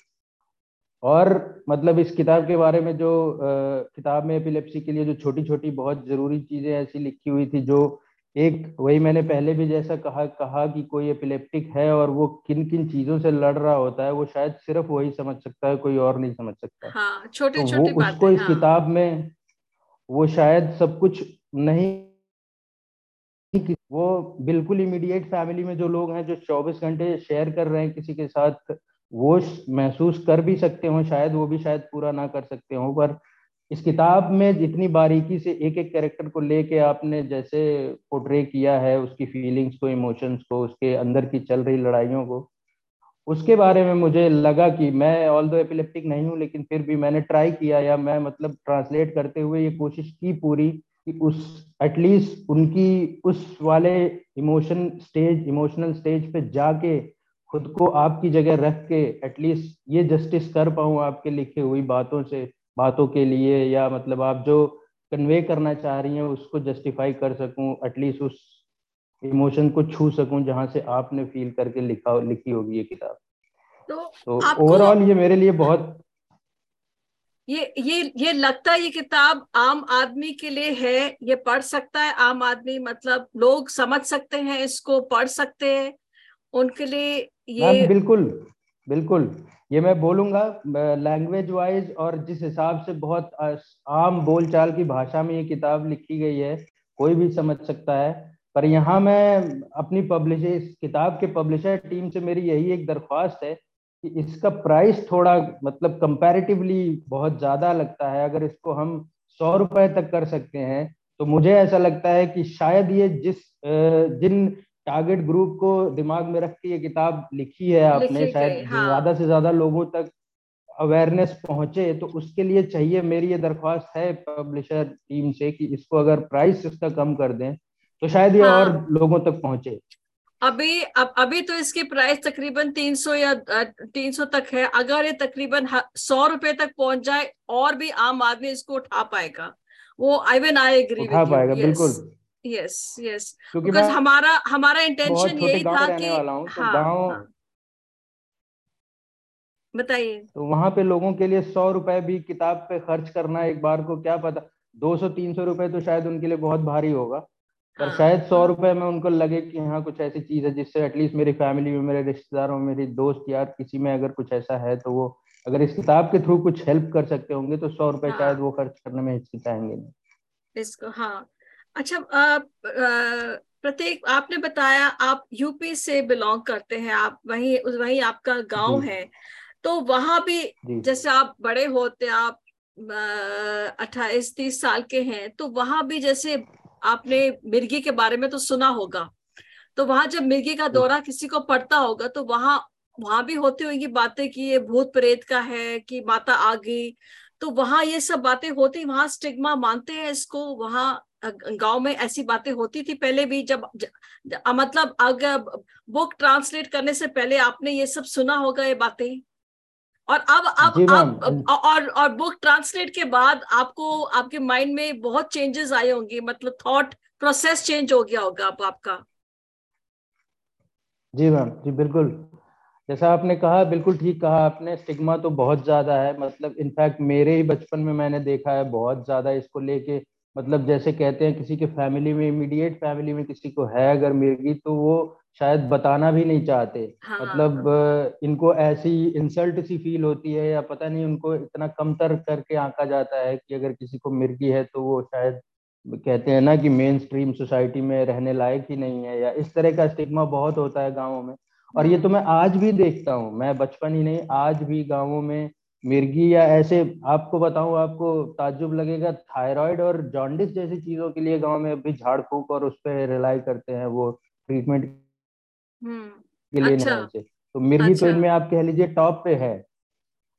और 1.04 1.64
मतलब 1.70 2.00
इस 2.00 2.12
किताब 2.12 2.48
के 2.48 2.58
बारे 2.58 2.80
में 2.82 2.96
जो 2.98 3.40
किताब 3.42 4.26
में 4.26 4.36
एपिलेप्सी 4.38 4.82
के 4.82 4.92
लिए 4.92 5.06
जो 5.06 5.14
छोटी 5.14 5.44
छोटी 5.44 5.72
बहुत 5.72 6.06
ज़रूरी 6.08 6.40
चीज़ें 6.42 6.72
ऐसी 6.74 7.00
लिखी 7.00 7.30
हुई 7.30 7.46
थी 7.46 7.62
जो 7.62 7.80
एक 8.36 8.76
वही 8.80 9.00
मैंने 9.00 9.22
पहले 9.22 9.54
भी 9.54 9.68
जैसा 9.68 9.96
कहा 9.96 10.26
कहा 10.26 10.66
कि 10.68 10.84
कोई 10.84 11.10
एपिलेप्टिक 11.10 11.70
है 11.76 11.92
और 11.94 12.10
वो 12.10 12.28
किन 12.48 12.66
किन 12.70 12.88
चीज़ों 12.90 13.20
से 13.20 13.32
लड़ 13.32 13.58
रहा 13.58 13.76
होता 13.76 14.06
है 14.06 14.12
वो 14.12 14.26
शायद 14.26 14.54
सिर्फ़ 14.66 14.86
वही 14.88 15.12
समझ 15.12 15.36
सकता 15.36 15.68
है 15.68 15.78
कोई 15.78 15.98
और 15.98 16.20
नहीं 16.20 16.34
समझ 16.34 16.54
सकता। 16.56 16.92
हाँ, 17.00 17.28
छोटी 17.34 17.60
तो 17.60 17.68
छोटी 17.68 17.92
वो 17.92 18.02
उसको 18.02 18.32
इस 18.32 18.40
हाँ. 18.40 18.48
किताब 18.48 18.88
में 18.88 19.32
वो 20.10 20.28
शायद 20.28 20.72
सब 20.80 21.00
कुछ 21.00 21.24
नहीं 21.56 22.09
वो 23.92 24.38
बिल्कुल 24.42 24.82
इमीडिएट 24.82 25.26
फैमिली 25.26 25.64
में 25.64 25.78
जो 25.78 25.88
लोग 25.88 26.12
हैं, 26.12 26.26
जो 26.28 26.36
24 26.36 26.82
घंटे 26.82 27.18
शेयर 27.18 27.50
कर 27.50 27.68
रहे 27.68 27.84
हैं 27.86 27.94
किसी 27.94 28.14
के 28.14 28.28
साथ, 28.28 28.76
वो 29.14 29.40
महसूस 29.70 30.24
कर 30.28 30.42
भी 30.42 30.56
सकते 30.56 30.88
हो, 30.88 31.04
शायद 31.04 31.34
वो 31.34 31.48
भी 31.48 31.58
शायद 31.58 31.82
पूरा 31.82 32.12
ना 32.12 32.28
कर 32.28 32.42
सकते 32.42 32.76
हो, 32.76 32.94
पर 32.94 33.18
इस 33.72 33.82
किताब 33.82 34.32
में 34.32 34.58
जितनी 34.58 34.88
बारीकी 34.88 35.40
से 35.40 35.52
एक 35.52 35.78
एक 35.78 35.92
कैरेक्टर 35.94 36.30
को 36.30 36.40
लेके 36.40 36.78
आपने 36.78 37.24
जैसे 37.24 37.62
पोर्ट्रे 38.12 38.44
किया 38.44 38.80
है, 38.80 39.00
उसकी 39.00 39.26
फीलिंग्स 39.26 39.78
को 39.78 39.90
इमोशंस 39.90 40.44
को, 40.50 40.62
उसके 40.62 40.96
अंदर 40.96 41.26
की 41.26 41.40
चल 41.40 41.64
रही 41.64 41.78
लड़ाइयों 41.78 42.26
को, 42.26 42.50
उसके 43.28 43.56
बारे 43.56 43.84
में 43.86 43.94
मुझे 43.94 44.30
लगा 44.30 44.70
कि 44.70 44.92
मैं 44.92 45.28
ऑल 45.28 45.50
दो 45.50 45.58
एपिलेप्टिक 45.58 46.06
नहीं 46.06 46.26
हूँ, 46.26 46.38
लेकिन 46.40 46.64
फिर 46.64 46.82
भी 46.82 46.96
मैंने 46.96 47.22
ट्राई 47.22 47.52
किया 47.52 47.80
या 47.80 47.98
मैं 47.98 48.20
मतलब 48.20 48.52
ट्रांसलेट 48.66 49.14
करते 49.16 49.42
हुए 49.42 49.64
ये 49.64 49.72
कोशिश 49.72 50.12
की 50.12 50.34
पूरी 50.34 50.84
कि 51.12 51.20
उस 51.20 51.68
एटलीस्ट 51.84 52.50
उनकी 52.50 53.22
उस 53.24 53.58
वाले 53.62 54.06
इमोशन 54.38 54.90
स्टेज 55.02 55.48
इमोशनल 55.48 55.94
स्टेज 55.94 56.34
पे 56.34 56.42
जाके 56.50 57.00
खुद 57.48 57.68
को 57.78 57.88
आपकी 57.88 58.30
जगह 58.30 58.56
रख 58.56 58.86
के 58.88 59.02
एटलीस्ट 59.26 59.80
ये 59.90 60.04
जस्टिस 60.04 60.54
कर 60.54 60.70
पाऊँ 60.70 61.00
आपके 61.02 61.30
लिखे 61.30 61.62
हुई 61.62 61.82
बातों 61.82 62.24
से 62.24 62.50
बातों 62.78 63.08
के 63.08 63.26
लिए 63.26 63.64
या 63.66 63.90
मतलब 63.90 64.22
आप 64.22 64.44
जो 64.46 64.66
कन्वे 65.12 65.42
करना 65.42 65.74
चाह 65.74 66.00
रही 66.00 66.16
हैं 66.16 66.24
उसको 66.24 66.60
जस्टिफाई 66.60 67.14
कर 67.14 67.34
सकूँ 67.34 67.76
एटलीस्ट 67.86 68.22
उस 68.22 68.66
इमोशन 69.24 69.70
को 69.70 69.84
छू 69.84 70.10
सकूँ 70.12 70.44
जहाँ 70.44 70.68
से 70.68 70.82
आपने 70.90 71.26
फील 71.26 71.52
करके 71.52 71.82
लिखा 71.82 72.20
लिखी 72.20 72.52
होगी 72.52 72.78
ये 72.78 72.84
किताब। 72.84 73.18
तो 73.90 74.40
ओवरऑल 74.64 75.00
तो 75.00 75.08
ये 75.08 75.14
मेरे 75.14 75.36
लिए 75.36 75.52
बहुत 75.52 75.98
ये 77.50 77.74
ये 77.80 78.12
ये 78.18 78.32
लगता 78.34 78.72
है 78.72 78.82
ये 78.82 78.90
किताब 78.90 79.46
आम 79.58 79.84
आदमी 79.92 80.32
के 80.34 80.50
लिए 80.50 80.72
है, 80.72 81.18
ये 81.24 81.36
पढ़ 81.38 81.62
सकता 81.62 82.02
है, 82.02 82.14
आम 82.16 82.44
आदमी 82.44 82.78
मतलब 82.80 83.28
लोग 83.38 83.70
समझ 83.70 84.02
सकते 84.04 84.38
हैं, 84.40 84.60
इसको 84.60 85.00
पढ़ 85.08 85.28
सकते 85.30 85.66
हैं, 85.68 85.94
उनके 86.54 86.86
लिए 86.86 87.18
ये 87.52 87.88
बिल्कुल 87.88 88.24
बिल्कुल। 88.88 89.30
ये 89.72 89.82
मैं 89.82 90.00
बोलूँगा 90.02 90.42
लैंग्वेज 90.68 91.50
वाइज 91.52 91.92
और 91.96 92.18
जिस 92.26 92.42
हिसाब 92.44 92.84
से 92.86 92.94
बहुत 93.00 93.32
आम 93.88 94.20
बोलचाल 94.26 94.72
की 94.72 94.84
भाषा 94.86 95.24
में 95.24 95.34
ये 95.36 95.44
किताब 95.46 95.88
लिखी 95.90 96.20
गई 96.20 96.38
है, 96.38 96.56
कोई 97.00 97.16
भी 97.16 97.32
समझ 97.32 97.58
सकता 97.58 97.96
है। 97.96 98.14
पर 98.56 98.66
यहाँ 98.66 99.00
मैं 99.00 99.62
अपनी 99.78 100.02
पब्लिशर 100.08 100.48
इस 100.50 100.76
किताब 100.82 101.18
के 101.20 101.28
पब्लिशर 101.34 101.78
टीम 101.80 102.10
से 102.10 102.20
मेरी 102.22 102.42
यही 102.42 102.72
एक 102.72 102.86
दरख्वास्त 102.88 103.44
है 103.44 103.54
इसका 104.04 104.50
प्राइस 104.50 105.06
थोड़ा 105.12 105.36
मतलब 105.64 105.98
कंपैरेटिवली 106.02 107.04
बहुत 107.10 107.38
ज़्यादा 107.40 107.72
लगता 107.74 108.12
है 108.12 108.30
अगर 108.30 108.44
इसको 108.44 108.74
हम 108.74 109.10
सौ 109.40 109.56
रुपए 109.58 109.88
तक 109.88 110.12
कर 110.12 110.26
सकते 110.26 110.60
हैं 110.60 110.96
तो 111.20 111.26
मुझे 111.26 111.54
ऐसा 111.54 111.78
लगता 111.78 112.10
है 112.10 112.28
कि 112.28 112.44
शायद 112.44 112.92
ये 112.92 113.10
जिस 113.10 113.36
जिन 114.22 114.48
टारगेट 114.88 115.20
ग्रुप 115.20 115.58
को 115.60 115.90
दिमाग 115.90 116.26
में 116.26 116.40
रख 116.42 116.52
के 116.52 116.70
ये 116.70 116.80
किताब 116.80 117.28
लिखी 117.34 117.72
है 117.72 117.84
आपने 117.84 118.32
शायद 118.32 118.66
हाँ। 118.68 118.86
ज़्यादा 118.86 119.14
से 119.14 119.26
ज़्यादा 119.26 119.52
लोगों 119.52 119.86
तक 119.86 120.10
अवेयरनेस 120.80 121.40
पहुँचे 121.48 121.94
तो 121.94 122.06
उसके 122.06 122.44
लिए 122.44 122.64
चाहिए 122.64 123.02
मेरी 123.02 123.28
ये 123.28 123.38
दरख्वास्त 123.38 123.98
है 123.98 124.12
पब्लिशर 124.30 124.84
टीम 124.84 125.32
से 125.32 125.52
कि 125.52 125.66
इसको 125.66 125.98
अगर 125.98 126.20
प्राइस 126.28 126.66
इसका 126.66 126.90
कम 126.90 127.16
कर 127.16 127.34
दें 127.34 127.56
तो 128.02 128.08
शायद 128.08 128.36
ये 128.36 128.42
हाँ। 128.42 128.60
और 128.60 128.88
लोगों 128.92 129.20
तक 129.20 129.42
पहुँचे 129.44 129.80
अभी 130.42 130.82
अब 130.82 131.14
अभी 131.18 131.42
तो 131.42 131.54
इसकी 131.56 131.84
प्राइस 131.86 132.20
तकरीबन 132.26 132.72
300 132.72 133.14
या 133.16 133.34
300 133.34 134.26
तक 134.34 134.46
है। 134.54 134.66
अगर 134.76 135.06
ये 135.06 135.12
तकरीबन 135.22 135.68
सौ 135.98 136.26
रुपए 136.28 136.54
तक 136.54 136.72
पहुँच 136.78 137.00
जाए 137.06 137.32
और 137.52 137.76
भी 137.76 137.90
आम 138.02 138.22
आदमी 138.24 138.50
इसको 138.50 138.76
उठा 138.76 139.04
पाएगा। 139.12 139.54
वो 140.00 140.18
आई 140.30 140.40
वन 140.40 140.58
आई 140.58 140.80
एग्री 140.80 141.08
उठा 141.08 141.24
पाएगा 141.26 141.54
बिल्कुल। 141.56 141.92
यस 142.46 142.96
यस 143.00 143.36
बिकॉज़ 143.56 143.90
हमारा 143.92 144.40
हमारा 144.48 144.82
इंटेंशन 144.82 145.40
यही 145.40 145.64
था 145.64 145.88
कि 145.88 146.06
तो 146.06 146.62
हाँ, 146.62 146.84
हाँ, 146.84 147.26
बताइए। 149.74 150.20
तो 150.36 150.44
वहाँ 150.46 150.70
पे 150.72 150.84
लोगों 150.84 151.14
के 151.14 151.28
लिए 151.28 151.42
सौ 151.42 151.72
रुपए 151.72 152.00
भी 152.02 152.20
किताब 152.22 152.58
पे 152.70 152.80
खर्च 152.80 153.10
करना 153.10 153.44
एक 153.46 153.62
बार 153.62 153.84
को 153.84 154.02
क्या 154.02 154.16
पता 154.18 154.42
दो 154.78 154.96
सौ 154.98 155.10
तीन 155.10 155.34
सौ 155.34 155.44
रुपए 155.44 155.68
तो 155.70 155.82
शायद 155.82 156.08
उनके 156.08 156.28
लिए 156.28 156.38
बहुत 156.38 156.60
भारी 156.62 156.92
होगा। 156.92 157.26
पर 157.80 157.88
हाँ, 157.88 157.98
शायद 157.98 158.24
सौ 158.24 158.46
रुपए 158.46 158.74
में 158.74 158.86
उनको 158.88 159.10
लगे 159.10 159.42
कि 159.42 159.58
हाँ 159.58 159.84
कुछ 159.84 160.00
ऐसी 160.02 160.20
चीज़ 160.20 160.46
है 160.46 160.52
जिससे 160.54 160.86
एटलीस्ट 160.86 161.16
मेरी 161.16 161.34
फैमिली 161.34 161.72
में 161.72 161.82
मेरे 161.82 162.02
रिश्तेदारों 162.04 162.58
में 162.60 162.76
मेरी 162.76 162.88
दोस्त 162.92 163.30
यार 163.30 163.46
किसी 163.58 163.78
में 163.78 163.94
अगर 163.94 164.12
कुछ 164.12 164.34
ऐसा 164.34 164.58
है 164.58 164.76
तो 164.78 164.92
वो 164.92 165.08
अगर 165.48 165.62
इस 165.62 165.76
किताब 165.76 166.06
के 166.06 166.20
थ्रू 166.20 166.38
कुछ 166.38 166.68
हेल्प 166.68 166.90
कर 166.94 167.06
सकते 167.06 167.34
होंगे 167.34 167.58
तो 167.58 167.70
सौ 167.70 167.90
रुपए 167.92 168.10
हाँ, 168.10 168.18
शायद 168.20 168.40
वो 168.40 168.52
खर्च 168.52 168.80
करने 168.80 169.02
में 169.02 169.14
हिचकिचाएँगे 169.14 169.76
नहीं। 169.76 170.62
इसको 170.62 170.90
हाँ। 170.90 171.30
अच्छा 171.76 172.00
प्रत्येक 173.64 174.08
आपने 174.08 174.38
बताया 174.38 174.88
आप 174.88 175.26
यूपी 175.34 175.76
से 175.76 176.02
बिलोंग 176.02 176.42
करते 176.42 176.80
हैं 176.80 176.94
आप 176.94 177.20
वही 177.28 177.58
वही 177.58 178.00
आपका 178.00 178.40
गाँव 178.42 178.82
है। 178.82 179.10
तो 179.64 179.80
वहाँ 179.82 180.24
भी 180.24 180.54
जैसे 180.70 181.10
आप 181.10 181.36
बड़े 181.42 181.66
होते 181.66 182.08
आप 182.08 182.40
अट्ठाईस 183.80 184.36
तीस 184.36 184.62
साल 184.62 184.82
के 184.82 185.02
हैं 185.04 185.30
तो 185.30 185.48
वहाँ 185.48 185.88
भी 185.88 186.00
जैसे 186.00 186.36
आपने 186.84 187.30
मिर्गी 187.46 187.82
के 187.82 187.92
बारे 187.92 188.18
में 188.18 188.30
तो 188.30 188.38
सुना 188.40 188.68
होगा। 188.70 189.10
तो 189.78 189.86
वहाँ 189.86 190.06
जब 190.08 190.24
मिर्गी 190.24 190.56
का 190.56 190.68
दौरा 190.68 191.00
किसी 191.00 191.28
को 191.28 191.40
पड़ता 191.42 191.78
होगा 191.78 192.08
तो 192.08 192.24
वहाँ 192.26 192.60
वहाँ 192.98 193.26
भी 193.26 193.34
होती 193.36 193.64
होगी 193.64 193.88
बातें 193.88 194.30
कि 194.32 194.42
ये 194.42 194.60
भूत 194.60 194.94
प्रेत 194.94 195.24
का 195.24 195.40
है 195.42 195.80
कि 195.80 196.02
माता 196.02 196.34
आ 196.34 196.56
गई। 196.56 196.92
तो 197.42 197.50
वहाँ 197.52 197.84
ये 197.86 198.00
सब 198.00 198.20
बातें 198.20 198.50
होती 198.52 198.84
वहाँ 198.86 199.08
स्टिग्मा 199.08 199.56
मानते 199.56 199.94
हैं 199.94 200.12
इसको 200.12 200.46
वहाँ 200.56 201.06
गाँव 201.26 201.80
में 201.80 201.96
ऐसी 201.96 202.24
बातें 202.24 202.52
होती 202.52 202.84
थी 202.84 202.94
पहले 202.94 203.26
भी 203.26 203.42
जब 203.44 203.68
ज, 203.78 203.86
ज, 204.28 204.42
मतलब 204.50 204.96
अगर 205.00 205.38
बुक 205.90 206.14
ट्रांसलेट 206.20 206.68
करने 206.68 206.94
से 206.94 207.08
पहले 207.08 207.38
आपने 207.38 207.72
ये 207.72 207.88
सब 207.88 208.04
सुना 208.06 208.36
होगा 208.36 208.66
ये 208.66 208.76
बातें? 208.76 209.22
और 210.10 210.20
अब 210.30 210.46
अब 210.60 210.80
अब 211.24 211.44
और 211.50 211.88
और 211.88 212.10
बुक 212.16 212.36
ट्रांसलेट 212.42 212.90
के 212.96 213.04
बाद 213.10 213.44
आपको 213.54 214.02
आपके 214.04 214.40
माइंड 214.42 214.74
में 214.76 215.00
बहुत 215.02 215.34
चेंजेस 215.34 215.72
आए 215.74 215.90
होंगे 215.92 216.20
मतलब 216.24 216.58
थॉट 216.66 216.94
प्रोसेस 217.22 217.64
चेंज 217.66 217.94
हो 217.94 218.04
गया 218.04 218.22
होगा 218.22 218.48
आप, 218.48 218.62
आपका। 218.62 219.04
जी 221.14 221.30
मैम 221.30 221.50
जी 221.64 221.72
बिल्कुल। 221.72 222.08
जैसा 222.90 223.10
आपने 223.10 223.36
कहा 223.36 223.64
बिल्कुल 223.64 223.98
ठीक 223.98 224.20
कहा 224.22 224.38
आपने 224.46 224.76
स्टिग्मा 224.78 225.16
तो 225.18 225.30
बहुत 225.32 225.64
ज़्यादा 225.64 225.96
है 226.02 226.18
मतलब 226.20 226.56
इनफैक्ट 226.60 227.02
मेरे 227.04 227.36
ही 227.36 227.44
बचपन 227.44 227.80
में 227.80 227.92
मैंने 227.94 228.20
देखा 228.20 228.52
है 228.52 228.64
बहुत 228.72 229.04
ज़्यादा 229.06 229.32
इसको 229.32 229.60
लेके 229.60 229.98
मतलब 230.36 230.66
जैसे 230.68 230.92
कहते 230.94 231.26
हैं 231.26 231.38
किसी 231.38 231.58
के 231.58 231.66
फैमिली 231.68 232.14
में 232.14 232.28
इमीडिएट 232.28 232.76
फैमिली 232.76 233.14
में 233.14 233.24
किसी 233.26 233.50
को 233.52 233.66
है 233.68 233.90
अगर 233.92 234.14
मिर्गी 234.16 234.54
तो 234.56 234.74
वो 234.76 234.96
शायद 235.42 235.60
बताना 235.70 236.12
भी 236.12 236.24
नहीं 236.26 236.46
चाहते 236.46 236.80
हाँ, 237.04 237.20
मतलब 237.22 237.68
हाँ. 237.68 238.12
इनको 238.24 238.54
ऐसी 238.54 239.08
इंसल्ट 239.08 239.60
सी 239.66 239.78
फील 239.78 240.04
होती 240.04 240.34
है 240.34 240.48
या 240.50 240.62
पता 240.62 240.90
नहीं 240.90 241.06
उनको 241.06 241.36
इतना 241.36 241.68
कमतर 241.68 242.16
करके 242.16 242.56
आंका 242.56 242.86
जाता 242.86 243.18
है 243.18 243.38
कि 243.38 243.56
अगर 243.56 243.74
किसी 243.74 243.98
को 243.98 244.12
मिर्गी 244.12 244.50
है 244.50 244.64
तो 244.64 244.82
वो 244.82 245.02
शायद 245.02 245.40
कहते 245.88 246.32
हैं 246.32 246.42
ना 246.42 246.56
कि 246.56 246.70
मेन 246.70 247.00
स्ट्रीम 247.00 247.32
सोसाइटी 247.34 247.82
में 247.82 248.06
रहने 248.06 248.34
लायक 248.34 248.66
ही 248.70 248.76
नहीं 248.76 249.04
है 249.04 249.20
या 249.20 249.32
इस 249.32 249.54
तरह 249.54 249.76
का 249.76 249.88
स्टिग्मा 249.88 250.26
बहुत 250.26 250.58
होता 250.58 250.82
है 250.82 250.92
गाँवों 250.92 251.24
में 251.24 251.36
और 251.76 251.86
ये 251.86 252.00
तो 252.00 252.10
मैं 252.10 252.24
आज 252.24 252.58
भी 252.58 252.72
देखता 252.72 253.14
हूँ 253.14 253.32
मैं 253.34 253.58
बचपन 253.58 253.96
ही 253.96 254.04
नहीं 254.04 254.20
आज 254.32 254.64
भी 254.64 254.84
गाँवों 254.84 255.22
में 255.22 255.50
मिर्गी 255.86 256.34
या 256.36 256.44
ऐसे 256.44 257.00
आपको 257.06 257.40
बताऊँ 257.40 257.78
आपको 257.78 258.24
ताजुब 258.38 258.74
लगेगा 258.74 259.12
थायराइड 259.12 259.82
और 259.82 260.02
जॉन्डिस 260.02 260.50
जैसी 260.50 260.82
चीज़ों 260.82 261.10
के 261.12 261.22
लिए 261.22 261.40
गाँव 261.40 261.60
में 261.60 261.72
अभी 261.72 261.94
झाड़ 261.94 262.22
फूक 262.22 262.52
और 262.52 262.66
उस 262.66 262.76
पर 262.76 263.08
रिलाई 263.10 263.40
करते 263.40 263.74
हैं 263.74 263.86
वो 263.86 264.12
ट्रीटमेंट 264.50 265.09
के 265.82 266.62
लिए 266.62 266.76
अच्छा। 266.76 267.06
से 267.14 267.22
तो 267.22 267.60
मिर्गी 267.60 267.88
तो 267.88 267.94
अच्छा। 267.94 268.08
इनमें 268.08 268.30
आप 268.30 268.48
कह 268.52 268.62
लीजिए 268.62 268.88
टॉप 268.94 269.22
पे 269.26 269.36
है। 269.36 269.54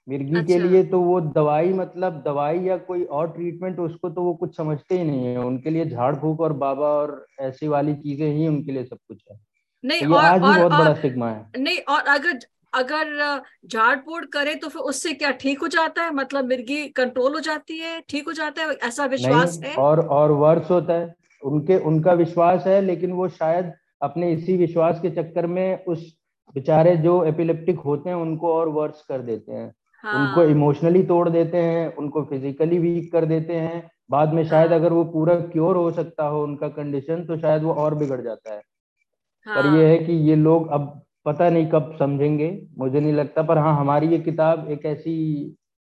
मिर्गी 0.08 0.32
के 0.34 0.54
अच्छा। 0.54 0.66
लिए 0.66 0.82
तो 0.84 1.00
वो 1.00 1.20
दवाई 1.20 1.72
मतलब 1.72 2.22
दवाई 2.26 2.60
या 2.60 2.76
कोई 2.76 3.04
और 3.04 3.30
ट्रीटमेंट 3.30 3.78
उसको 3.78 4.10
तो 4.10 4.22
वो 4.22 4.34
कुछ 4.34 4.56
समझते 4.56 4.98
ही 4.98 5.04
नहीं 5.04 5.26
है। 5.26 5.36
उनके 5.38 5.70
लिए 5.70 5.84
झाड़ 5.86 6.14
फूक 6.16 6.40
और 6.40 6.52
बाबा 6.52 6.86
और 6.86 7.26
ऐसी 7.40 7.68
वाली 7.68 7.94
चीज़ें 7.96 8.26
ही 8.28 8.46
उनके 8.48 8.72
लिए 8.72 8.84
सब 8.84 8.98
कुछ 9.08 9.24
है। 9.30 9.38
नहीं 9.84 10.00
तो 10.00 10.14
और 10.14 10.24
आज 10.24 10.40
भी 10.40 10.46
और 10.46 10.58
बहुत 10.58 10.72
बड़ा 10.72 10.94
सिग्मा 10.94 11.30
है। 11.30 11.46
नहीं 11.58 11.78
और 11.88 12.00
अगर 12.08 12.38
अगर 12.72 13.42
झाड़ 13.66 13.96
फूड़ 13.98 14.24
करे 14.24 14.54
तो 14.54 14.68
फिर 14.68 14.82
उससे 14.82 15.12
क्या 15.12 15.30
ठीक 15.36 15.60
हो 15.60 15.68
जाता 15.68 16.02
है? 16.02 16.12
मतलब 16.14 16.44
मिर्गी 16.44 16.86
कंट्रोल 16.96 17.34
हो 17.34 17.40
जाती 17.40 17.78
है? 17.78 18.00
ठीक 18.08 18.26
हो 18.26 18.32
जाता 18.32 18.62
है? 18.62 18.74
ऐसा 18.74 19.04
विश्वास 19.06 19.58
नहीं 19.60 19.70
है? 19.70 19.76
और 19.76 20.00
और 20.08 20.32
वर्ष 20.32 20.70
होता 20.70 20.94
है। 20.94 21.14
उनके 21.42 21.78
उनका 21.84 22.12
विश्वास 22.14 22.66
है 22.66 22.80
लेकिन 22.80 23.12
वो 23.12 23.28
शायद 23.30 23.72
अपने 24.02 24.30
इसी 24.32 24.56
विश्वास 24.56 25.00
के 25.00 25.10
चक्कर 25.10 25.46
में 25.46 25.84
उस 25.84 26.06
बेचारे 26.54 26.96
जो 26.96 27.22
एपिलेप्टिक 27.24 27.78
होते 27.80 28.10
हैं 28.10 28.16
उनको 28.16 28.52
और 28.54 28.68
वर्स 28.68 29.02
कर 29.08 29.22
देते 29.22 29.52
हैं। 29.52 29.72
हाँ। 30.04 30.14
उनको 30.14 30.40
हाँ 30.40 30.50
इमोशनली 30.50 31.02
तोड़ 31.02 31.28
देते 31.28 31.58
हैं 31.58 31.94
उनको 31.96 32.22
फिजिकली 32.24 32.78
वीक 32.78 33.12
कर 33.12 33.24
देते 33.24 33.56
हैं। 33.56 33.90
बाद 34.10 34.32
में 34.34 34.44
शायद 34.44 34.70
हाँ। 34.70 34.78
अगर 34.80 34.92
वो 34.92 35.04
पूरा 35.04 35.34
क्योर 35.42 35.76
हो 35.76 35.90
सकता 35.90 36.24
हो 36.26 36.42
उनका 36.44 36.68
कंडीशन 36.68 37.24
तो 37.26 37.36
शायद 37.38 37.62
वो 37.62 37.74
और 37.74 37.94
बिगड़ 37.94 38.20
जाता 38.20 38.54
है। 38.54 38.60
पर 39.46 39.66
ये 39.66 39.86
हाँ 39.86 39.88
है 39.88 39.98
कि 39.98 40.12
ये 40.28 40.36
लोग 40.36 40.68
अब 40.70 41.02
पता 41.26 41.48
नहीं 41.50 41.66
कब 41.70 41.96
समझेंगे 41.98 42.50
मुझे 42.78 43.00
नहीं 43.00 43.12
लगता। 43.12 43.42
पर 43.42 43.58
हाँ 43.58 43.76
हमारी 43.80 44.08
ये 44.08 44.18
किताब 44.20 44.68
एक 44.70 44.86
ऐसी 44.86 45.14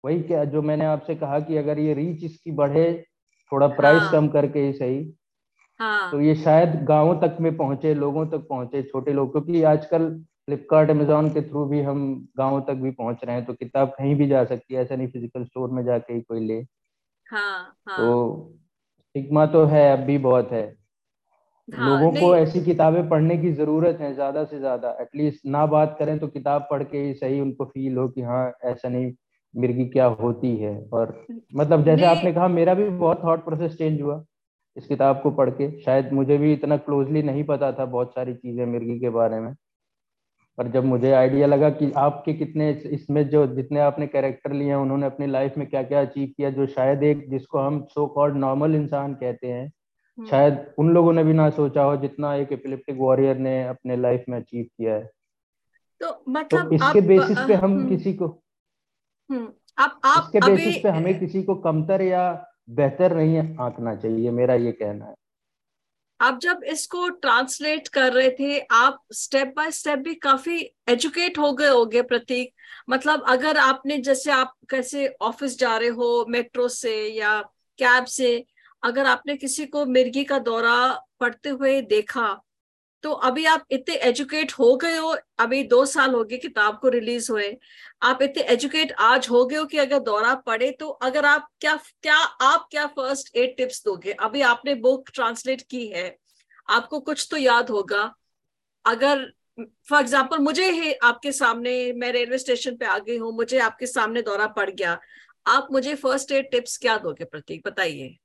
वही 0.04 0.22
क्या 0.24 0.44
जो 0.46 0.62
मैंने 0.62 0.86
आपसे 0.86 1.16
कहा 1.16 1.40
कि 1.40 1.58
अगर 1.58 1.80
ये 1.80 1.94
रीच 1.94 2.24
इसकी 2.24 2.52
बढ़े 2.54 2.86
थोड़ा 3.52 3.68
प्राइस 3.70 4.02
हाँ। 4.02 4.12
कम 4.12 4.28
करके 4.28 4.60
ही 4.60 4.74
सही। 4.74 5.00
हाँ। 5.82 6.12
तो 6.12 6.20
ये 6.22 6.36
शायद 6.36 6.76
गाँवों 6.86 7.16
तक 7.18 7.38
में 7.42 7.56
पहुँचे 7.58 7.94
लोगों 7.96 8.26
तक 8.28 8.48
पहुँचे 8.50 8.82
छोटे 8.84 9.14
लोग 9.14 9.32
क्योंकि 9.32 9.64
आजकल 9.66 10.10
फ्लिपकार्ट 10.48 10.90
अमेजोन 10.90 11.30
के 11.30 11.42
थ्रू 11.42 11.66
भी 11.66 11.82
हम 11.82 12.04
गाँवों 12.38 12.62
तक 12.64 12.76
भी 12.78 12.92
पहुँच 12.94 13.24
रहे 13.24 13.36
हैं 13.36 13.46
तो 13.46 13.54
किताब 13.56 13.90
कहीं 13.90 14.16
भी 14.16 14.28
जा 14.28 14.44
सकती 14.46 14.74
है 14.74 14.82
ऐसा 14.82 14.96
नहीं 14.96 15.08
फ़िज़िकल 15.08 15.44
स्टोर 15.46 15.72
में 15.72 15.84
जाके 15.86 16.14
ही 16.14 16.22
कोई 16.22 16.48
ले। 16.48 16.64
हाँ 17.28 17.76
तो 17.90 18.08
हाँ 18.08 18.14
स्टिग्मा 19.00 19.46
तो 19.48 19.64
है 19.66 19.92
अब 19.92 20.00
भी 20.00 20.18
बहुत 20.20 20.52
है। 20.52 20.64
हाँ 21.68 21.80
लोगों 21.80 22.12
को 22.12 22.36
ऐसी 22.38 22.62
किताबें 22.66 23.08
पढ़ने 23.10 23.38
की 23.38 23.52
ज़रूरत 23.54 23.98
है 24.02 24.14
ज़्यादा 24.14 24.44
से 24.46 24.60
ज़्यादा। 24.60 24.90
एटलीस्ट 25.02 25.46
ना 25.48 25.66
बात 25.68 25.96
करें 26.00 26.18
तो 26.20 26.28
किताब 26.28 26.68
पढ़ 26.72 26.84
के 26.84 26.98
ही 26.98 27.14
सही 27.14 27.40
उनको 27.40 27.66
फील 27.66 27.98
हो 27.98 28.08
कि 28.10 28.22
हाँ 28.22 28.52
ऐसा 28.66 28.90
नहीं 28.90 29.12
मिर्गी 29.54 29.86
क्या 29.90 30.06
होती 30.22 30.56
है। 30.58 30.78
और 30.94 31.16
मतलब 31.54 31.86
जैसे 31.86 32.06
आपने 32.06 32.34
कहा 32.34 32.48
मेरा 32.50 32.74
भी 32.74 32.90
बहुत 32.90 33.24
थॉट 33.24 33.44
प्रोसेस 33.46 33.78
चेंज 33.78 34.02
हुआ। 34.02 34.24
इस 34.78 34.88
किताब 34.88 35.22
को 35.22 35.32
पढ़ 35.32 35.50
के। 35.50 35.82
शायद 35.82 36.12
मुझे 36.14 36.38
भी 36.38 36.54
इतना 36.54 36.78
क्लोजली 36.78 37.24
नहीं 37.24 37.44
पता 37.44 37.72
था 37.72 37.86
बहुत 37.86 38.14
सारी 38.14 38.34
चीज़ें 38.34 38.66
मिर्गी 38.66 39.00
के 39.00 39.10
बारे 39.10 39.40
में। 39.40 39.56
पर 40.58 40.68
जब 40.68 40.86
मुझे 40.86 41.12
आइडिया 41.12 41.48
लगा 41.48 41.70
कि 41.70 41.92
आपके 41.92 42.34
कितने 42.34 42.72
इसमें 42.72 43.30
जो 43.30 43.48
जितने 43.48 43.80
आपने 43.80 44.08
कैरेक्टर 44.08 44.52
लिए 44.52 44.68
हैं 44.68 44.76
उन्होंने 44.76 45.06
अपनी 45.06 45.28
लाइफ 45.28 45.54
में 45.58 45.68
क्या 45.68 45.84
क्या 45.84 46.02
अचीव 46.02 46.34
किया 46.38 46.50
जो 46.50 46.68
शायद 46.68 47.04
एक 47.04 47.30
जिसको 47.30 47.60
हम 47.60 47.86
सो 47.86 48.06
कॉल्ड 48.08 48.36
नॉर्मल 48.36 48.76
इंसान 48.76 49.14
कहते 49.14 49.48
हैं 49.48 49.66
हम्म, 49.66 50.28
शायद 50.28 50.74
उन 50.78 50.90
लोगों 50.90 51.14
ने 51.14 51.24
भी 51.24 51.34
ना 51.34 51.50
सोचा 51.50 51.84
हो 51.84 51.98
जितना 51.98 52.36
एक 52.36 52.52
एपिलेप्टिक 52.52 52.98
वॉरियर 52.98 53.38
ने 53.38 53.68
अपने 53.68 53.98
लाइफ 53.98 54.26
में 54.30 54.38
अचीव 54.40 54.66
किया 54.78 54.94
है। 54.94 55.10
तो 56.02 56.24
मतलब 56.28 56.50
तो 56.50 56.58
मतलब 56.58 56.74
इसके 56.74 57.00
आप 57.00 57.06
बेसिस 57.06 57.38
पे 57.40 57.54
हम 57.54 57.72
हम्म। 57.72 57.90
किसी 57.90 58.14
को 58.14 58.28
हम्म। 59.30 59.48
आप 59.78 60.02
आप 60.06 60.24
इसके 60.24 60.52
बेसिस 60.52 60.84
पे 60.84 60.90
हमें 60.90 61.20
किसी 61.20 61.44
को 61.44 61.56
कमतर 61.56 62.02
या 62.02 62.46
बेहतर 62.68 63.16
नहीं 63.16 63.38
आंकना 63.38 63.96
चाहिए, 63.96 64.32
मेरा 64.32 64.56
ये 64.56 64.72
कहना 64.72 65.06
है। 65.06 65.16
आप 66.20 66.40
जब 66.40 66.64
इसको 66.64 67.08
ट्रांसलेट 67.10 67.88
कर 67.88 68.14
रहे 68.14 68.30
थे, 68.30 68.60
आप 68.60 69.00
स्टेप 69.14 69.54
बाय 69.56 69.72
स्टेप 69.72 70.00
भी 70.00 70.14
काफ़ी 70.16 70.58
एजुकेट 70.90 71.38
हो 71.38 71.52
गए 71.54 71.68
होगे 71.68 72.02
प्रतीक। 72.02 72.54
मतलब 72.90 73.24
अगर 73.28 73.58
आपने 73.58 73.98
जैसे 73.98 74.32
आप 74.32 74.54
कैसे 74.70 75.08
ऑफ़िस 75.22 75.58
जा 75.60 75.76
रहे 75.78 75.90
हो 75.90 76.26
मेट्रो 76.30 76.68
से 76.68 76.96
या 77.08 77.42
कैब 77.80 78.06
से, 78.06 78.46
अगर 78.84 79.06
आपने 79.06 79.36
किसी 79.36 79.66
को 79.66 79.86
मिर्गी 79.86 80.24
का 80.24 80.40
दौरा 80.40 80.78
पड़ते 81.20 81.50
हुए 81.50 81.82
देखा 81.82 82.42
तो 83.04 83.12
अभी 83.28 83.46
आप 83.46 83.66
इतने 83.72 83.96
एजुकेट 84.08 84.52
हो 84.54 84.76
गए 84.76 84.96
हो, 84.98 85.16
अभी 85.40 85.64
दो 85.66 85.86
साल 85.86 86.14
हो 86.14 86.24
गए 86.24 86.38
किताब 86.38 86.78
को 86.80 86.90
रिलीज़ 86.90 87.32
हुए। 87.32 87.56
आप 88.04 88.22
इतने 88.22 88.44
एजुकेट 88.54 88.92
आज 89.02 89.28
हो 89.30 89.46
गए 89.46 89.58
हो 89.58 89.66
कि 89.66 89.78
अगर 89.78 90.00
दौरा 90.02 90.34
पड़े 90.46 90.72
तो 90.72 90.88
अगर 90.90 91.26
आप 91.26 91.48
क्या 91.62 91.76
क्या, 91.76 92.16
आप 92.16 92.68
क्या 92.72 92.86
फ़र्स्ट 92.90 93.36
एड 93.38 93.56
टिप्स 93.58 93.84
दोगे? 93.86 94.12
अभी 94.12 94.42
आपने 94.44 94.76
बुक 94.78 95.10
ट्रांसलेट 95.14 95.62
की 95.62 95.86
है। 95.88 96.18
आपको 96.70 97.00
कुछ 97.02 97.28
तो 97.32 97.38
याद 97.38 97.70
होगा। 97.70 98.14
अगर 98.86 99.32
फॉर 99.90 100.00
एग्ज़ाम्पल 100.00 100.40
मुझे 100.40 100.70
ही 100.72 100.94
आपके 100.94 101.32
सामने, 101.32 101.92
मैं 101.94 102.12
रेलवे 102.12 102.38
स्टेशन 102.38 102.76
पे 102.78 102.86
आ 102.86 102.98
गई 103.00 103.18
हूँ, 103.18 103.34
मुझे 103.36 103.60
आपके 103.60 103.88
सामने 103.88 104.22
दौरा 104.22 104.48
पड़ 104.50 104.70
गया। 104.70 105.00
आप 105.46 105.68
मुझे 105.72 105.96
फ़र्स्ट 105.96 106.32
एड 106.32 106.52
टिप्स 106.52 106.78
क्या 106.78 106.98
दोगे 106.98 107.26
प्रतीक? 107.26 107.62
बताइए। 107.68 108.18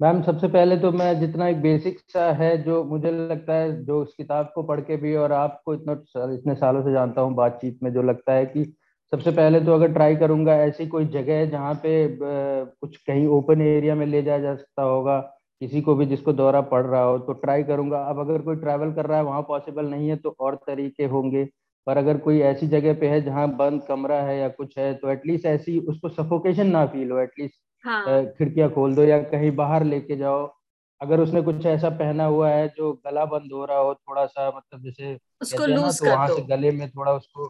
मैम, 0.00 0.20
सबसे 0.22 0.48
पहले 0.48 0.76
तो 0.78 0.90
मैं 0.92 1.18
जितना 1.20 1.46
एक 1.48 1.60
बेसिक 1.62 1.98
सा 2.02 2.30
है 2.32 2.50
जो 2.64 2.82
मुझे 2.84 3.10
लगता 3.12 3.52
है, 3.52 3.84
जो 3.84 4.00
उस 4.02 4.14
किताब 4.16 4.50
को 4.54 4.62
पढ़ 4.62 4.80
के 4.80 4.96
भी 4.96 5.14
और 5.16 5.32
आपको 5.32 5.74
इतना, 5.74 5.92
इतने 6.34 6.54
सालों 6.54 6.82
से 6.82 6.92
जानता 6.92 7.20
हूँ 7.20 7.34
बातचीत 7.34 7.78
में, 7.82 7.92
जो 7.92 8.02
लगता 8.02 8.32
है 8.32 8.44
कि 8.46 8.64
सबसे 9.12 9.30
पहले 9.32 9.60
तो 9.60 9.74
अगर 9.74 9.92
ट्राई 9.92 10.16
करूँगा, 10.16 10.54
ऐसी 10.56 10.86
कोई 10.88 11.06
जगह 11.08 11.34
है 11.34 11.48
जहाँ 11.50 11.74
पे 11.82 12.06
कुछ 12.22 12.96
कहीं 12.98 13.26
ओपन 13.28 13.60
एरिया 13.62 13.94
में 13.94 14.06
ले 14.06 14.22
जाया 14.22 14.38
जा 14.38 14.54
सकता 14.54 14.82
होगा, 14.82 15.18
किसी 15.60 15.80
को 15.82 15.94
भी 15.94 16.06
जिसको 16.06 16.32
दौरा 16.34 16.60
पड़ 16.70 16.84
रहा 16.86 17.02
हो 17.02 17.18
तो 17.18 17.32
ट्राई 17.34 17.62
करूँगा। 17.64 18.02
अब 18.04 18.18
अगर 18.20 18.42
कोई 18.42 18.56
ट्रैवल 18.56 18.92
कर 18.92 19.06
रहा 19.06 19.18
है, 19.18 19.24
वहाँ 19.24 19.42
पॉसिबल 19.42 19.86
नहीं 19.86 20.08
है 20.08 20.16
तो 20.16 20.34
और 20.40 20.54
तरीके 20.66 21.04
होंगे। 21.06 21.44
पर 21.86 21.96
अगर 21.96 22.18
कोई 22.20 22.40
ऐसी 22.42 22.66
जगह 22.68 22.94
पे 23.00 23.08
है 23.08 23.20
जहाँ 23.24 23.48
बंद 23.56 23.82
कमरा 23.88 24.20
है 24.22 24.38
या 24.38 24.48
कुछ 24.50 24.78
है 24.78 24.92
तो 24.94 25.10
एटलीस्ट 25.10 25.46
ऐसी 25.46 25.78
उसको 25.88 26.08
सफोकेशन 26.10 26.66
ना 26.68 26.84
फील 26.86 27.10
हो 27.10 27.18
एटलीस्ट 27.18 27.54
हाँ। 27.84 28.24
खिड़कियाँ 28.28 28.68
खोल 28.70 28.94
दो 28.94 29.04
या 29.04 29.18
कहीं 29.24 29.50
बाहर 29.56 29.84
लेके 29.84 30.16
जाओ। 30.16 30.46
अगर 31.00 31.20
उसने 31.20 31.42
कुछ 31.42 31.66
ऐसा 31.66 31.88
पहना 31.90 32.24
हुआ 32.24 32.48
है 32.50 32.66
जो 32.68 32.92
गला 33.06 33.24
बंद 33.24 33.52
हो 33.52 33.64
रहा 33.64 33.78
हो 33.78 33.94
थोड़ा 33.94 34.24
सा 34.26 34.48
मतलब 34.48 34.84
जैसे 34.84 35.18
उसको 35.40 35.66
लूज 35.66 35.98
तो 35.98 36.04
कर 36.04 36.10
वहाँ 36.10 36.28
दो। 36.28 36.36
से 36.36 36.42
गले 36.42 36.70
में 36.70 36.88
थोड़ा 36.90 37.12
उसको 37.12 37.48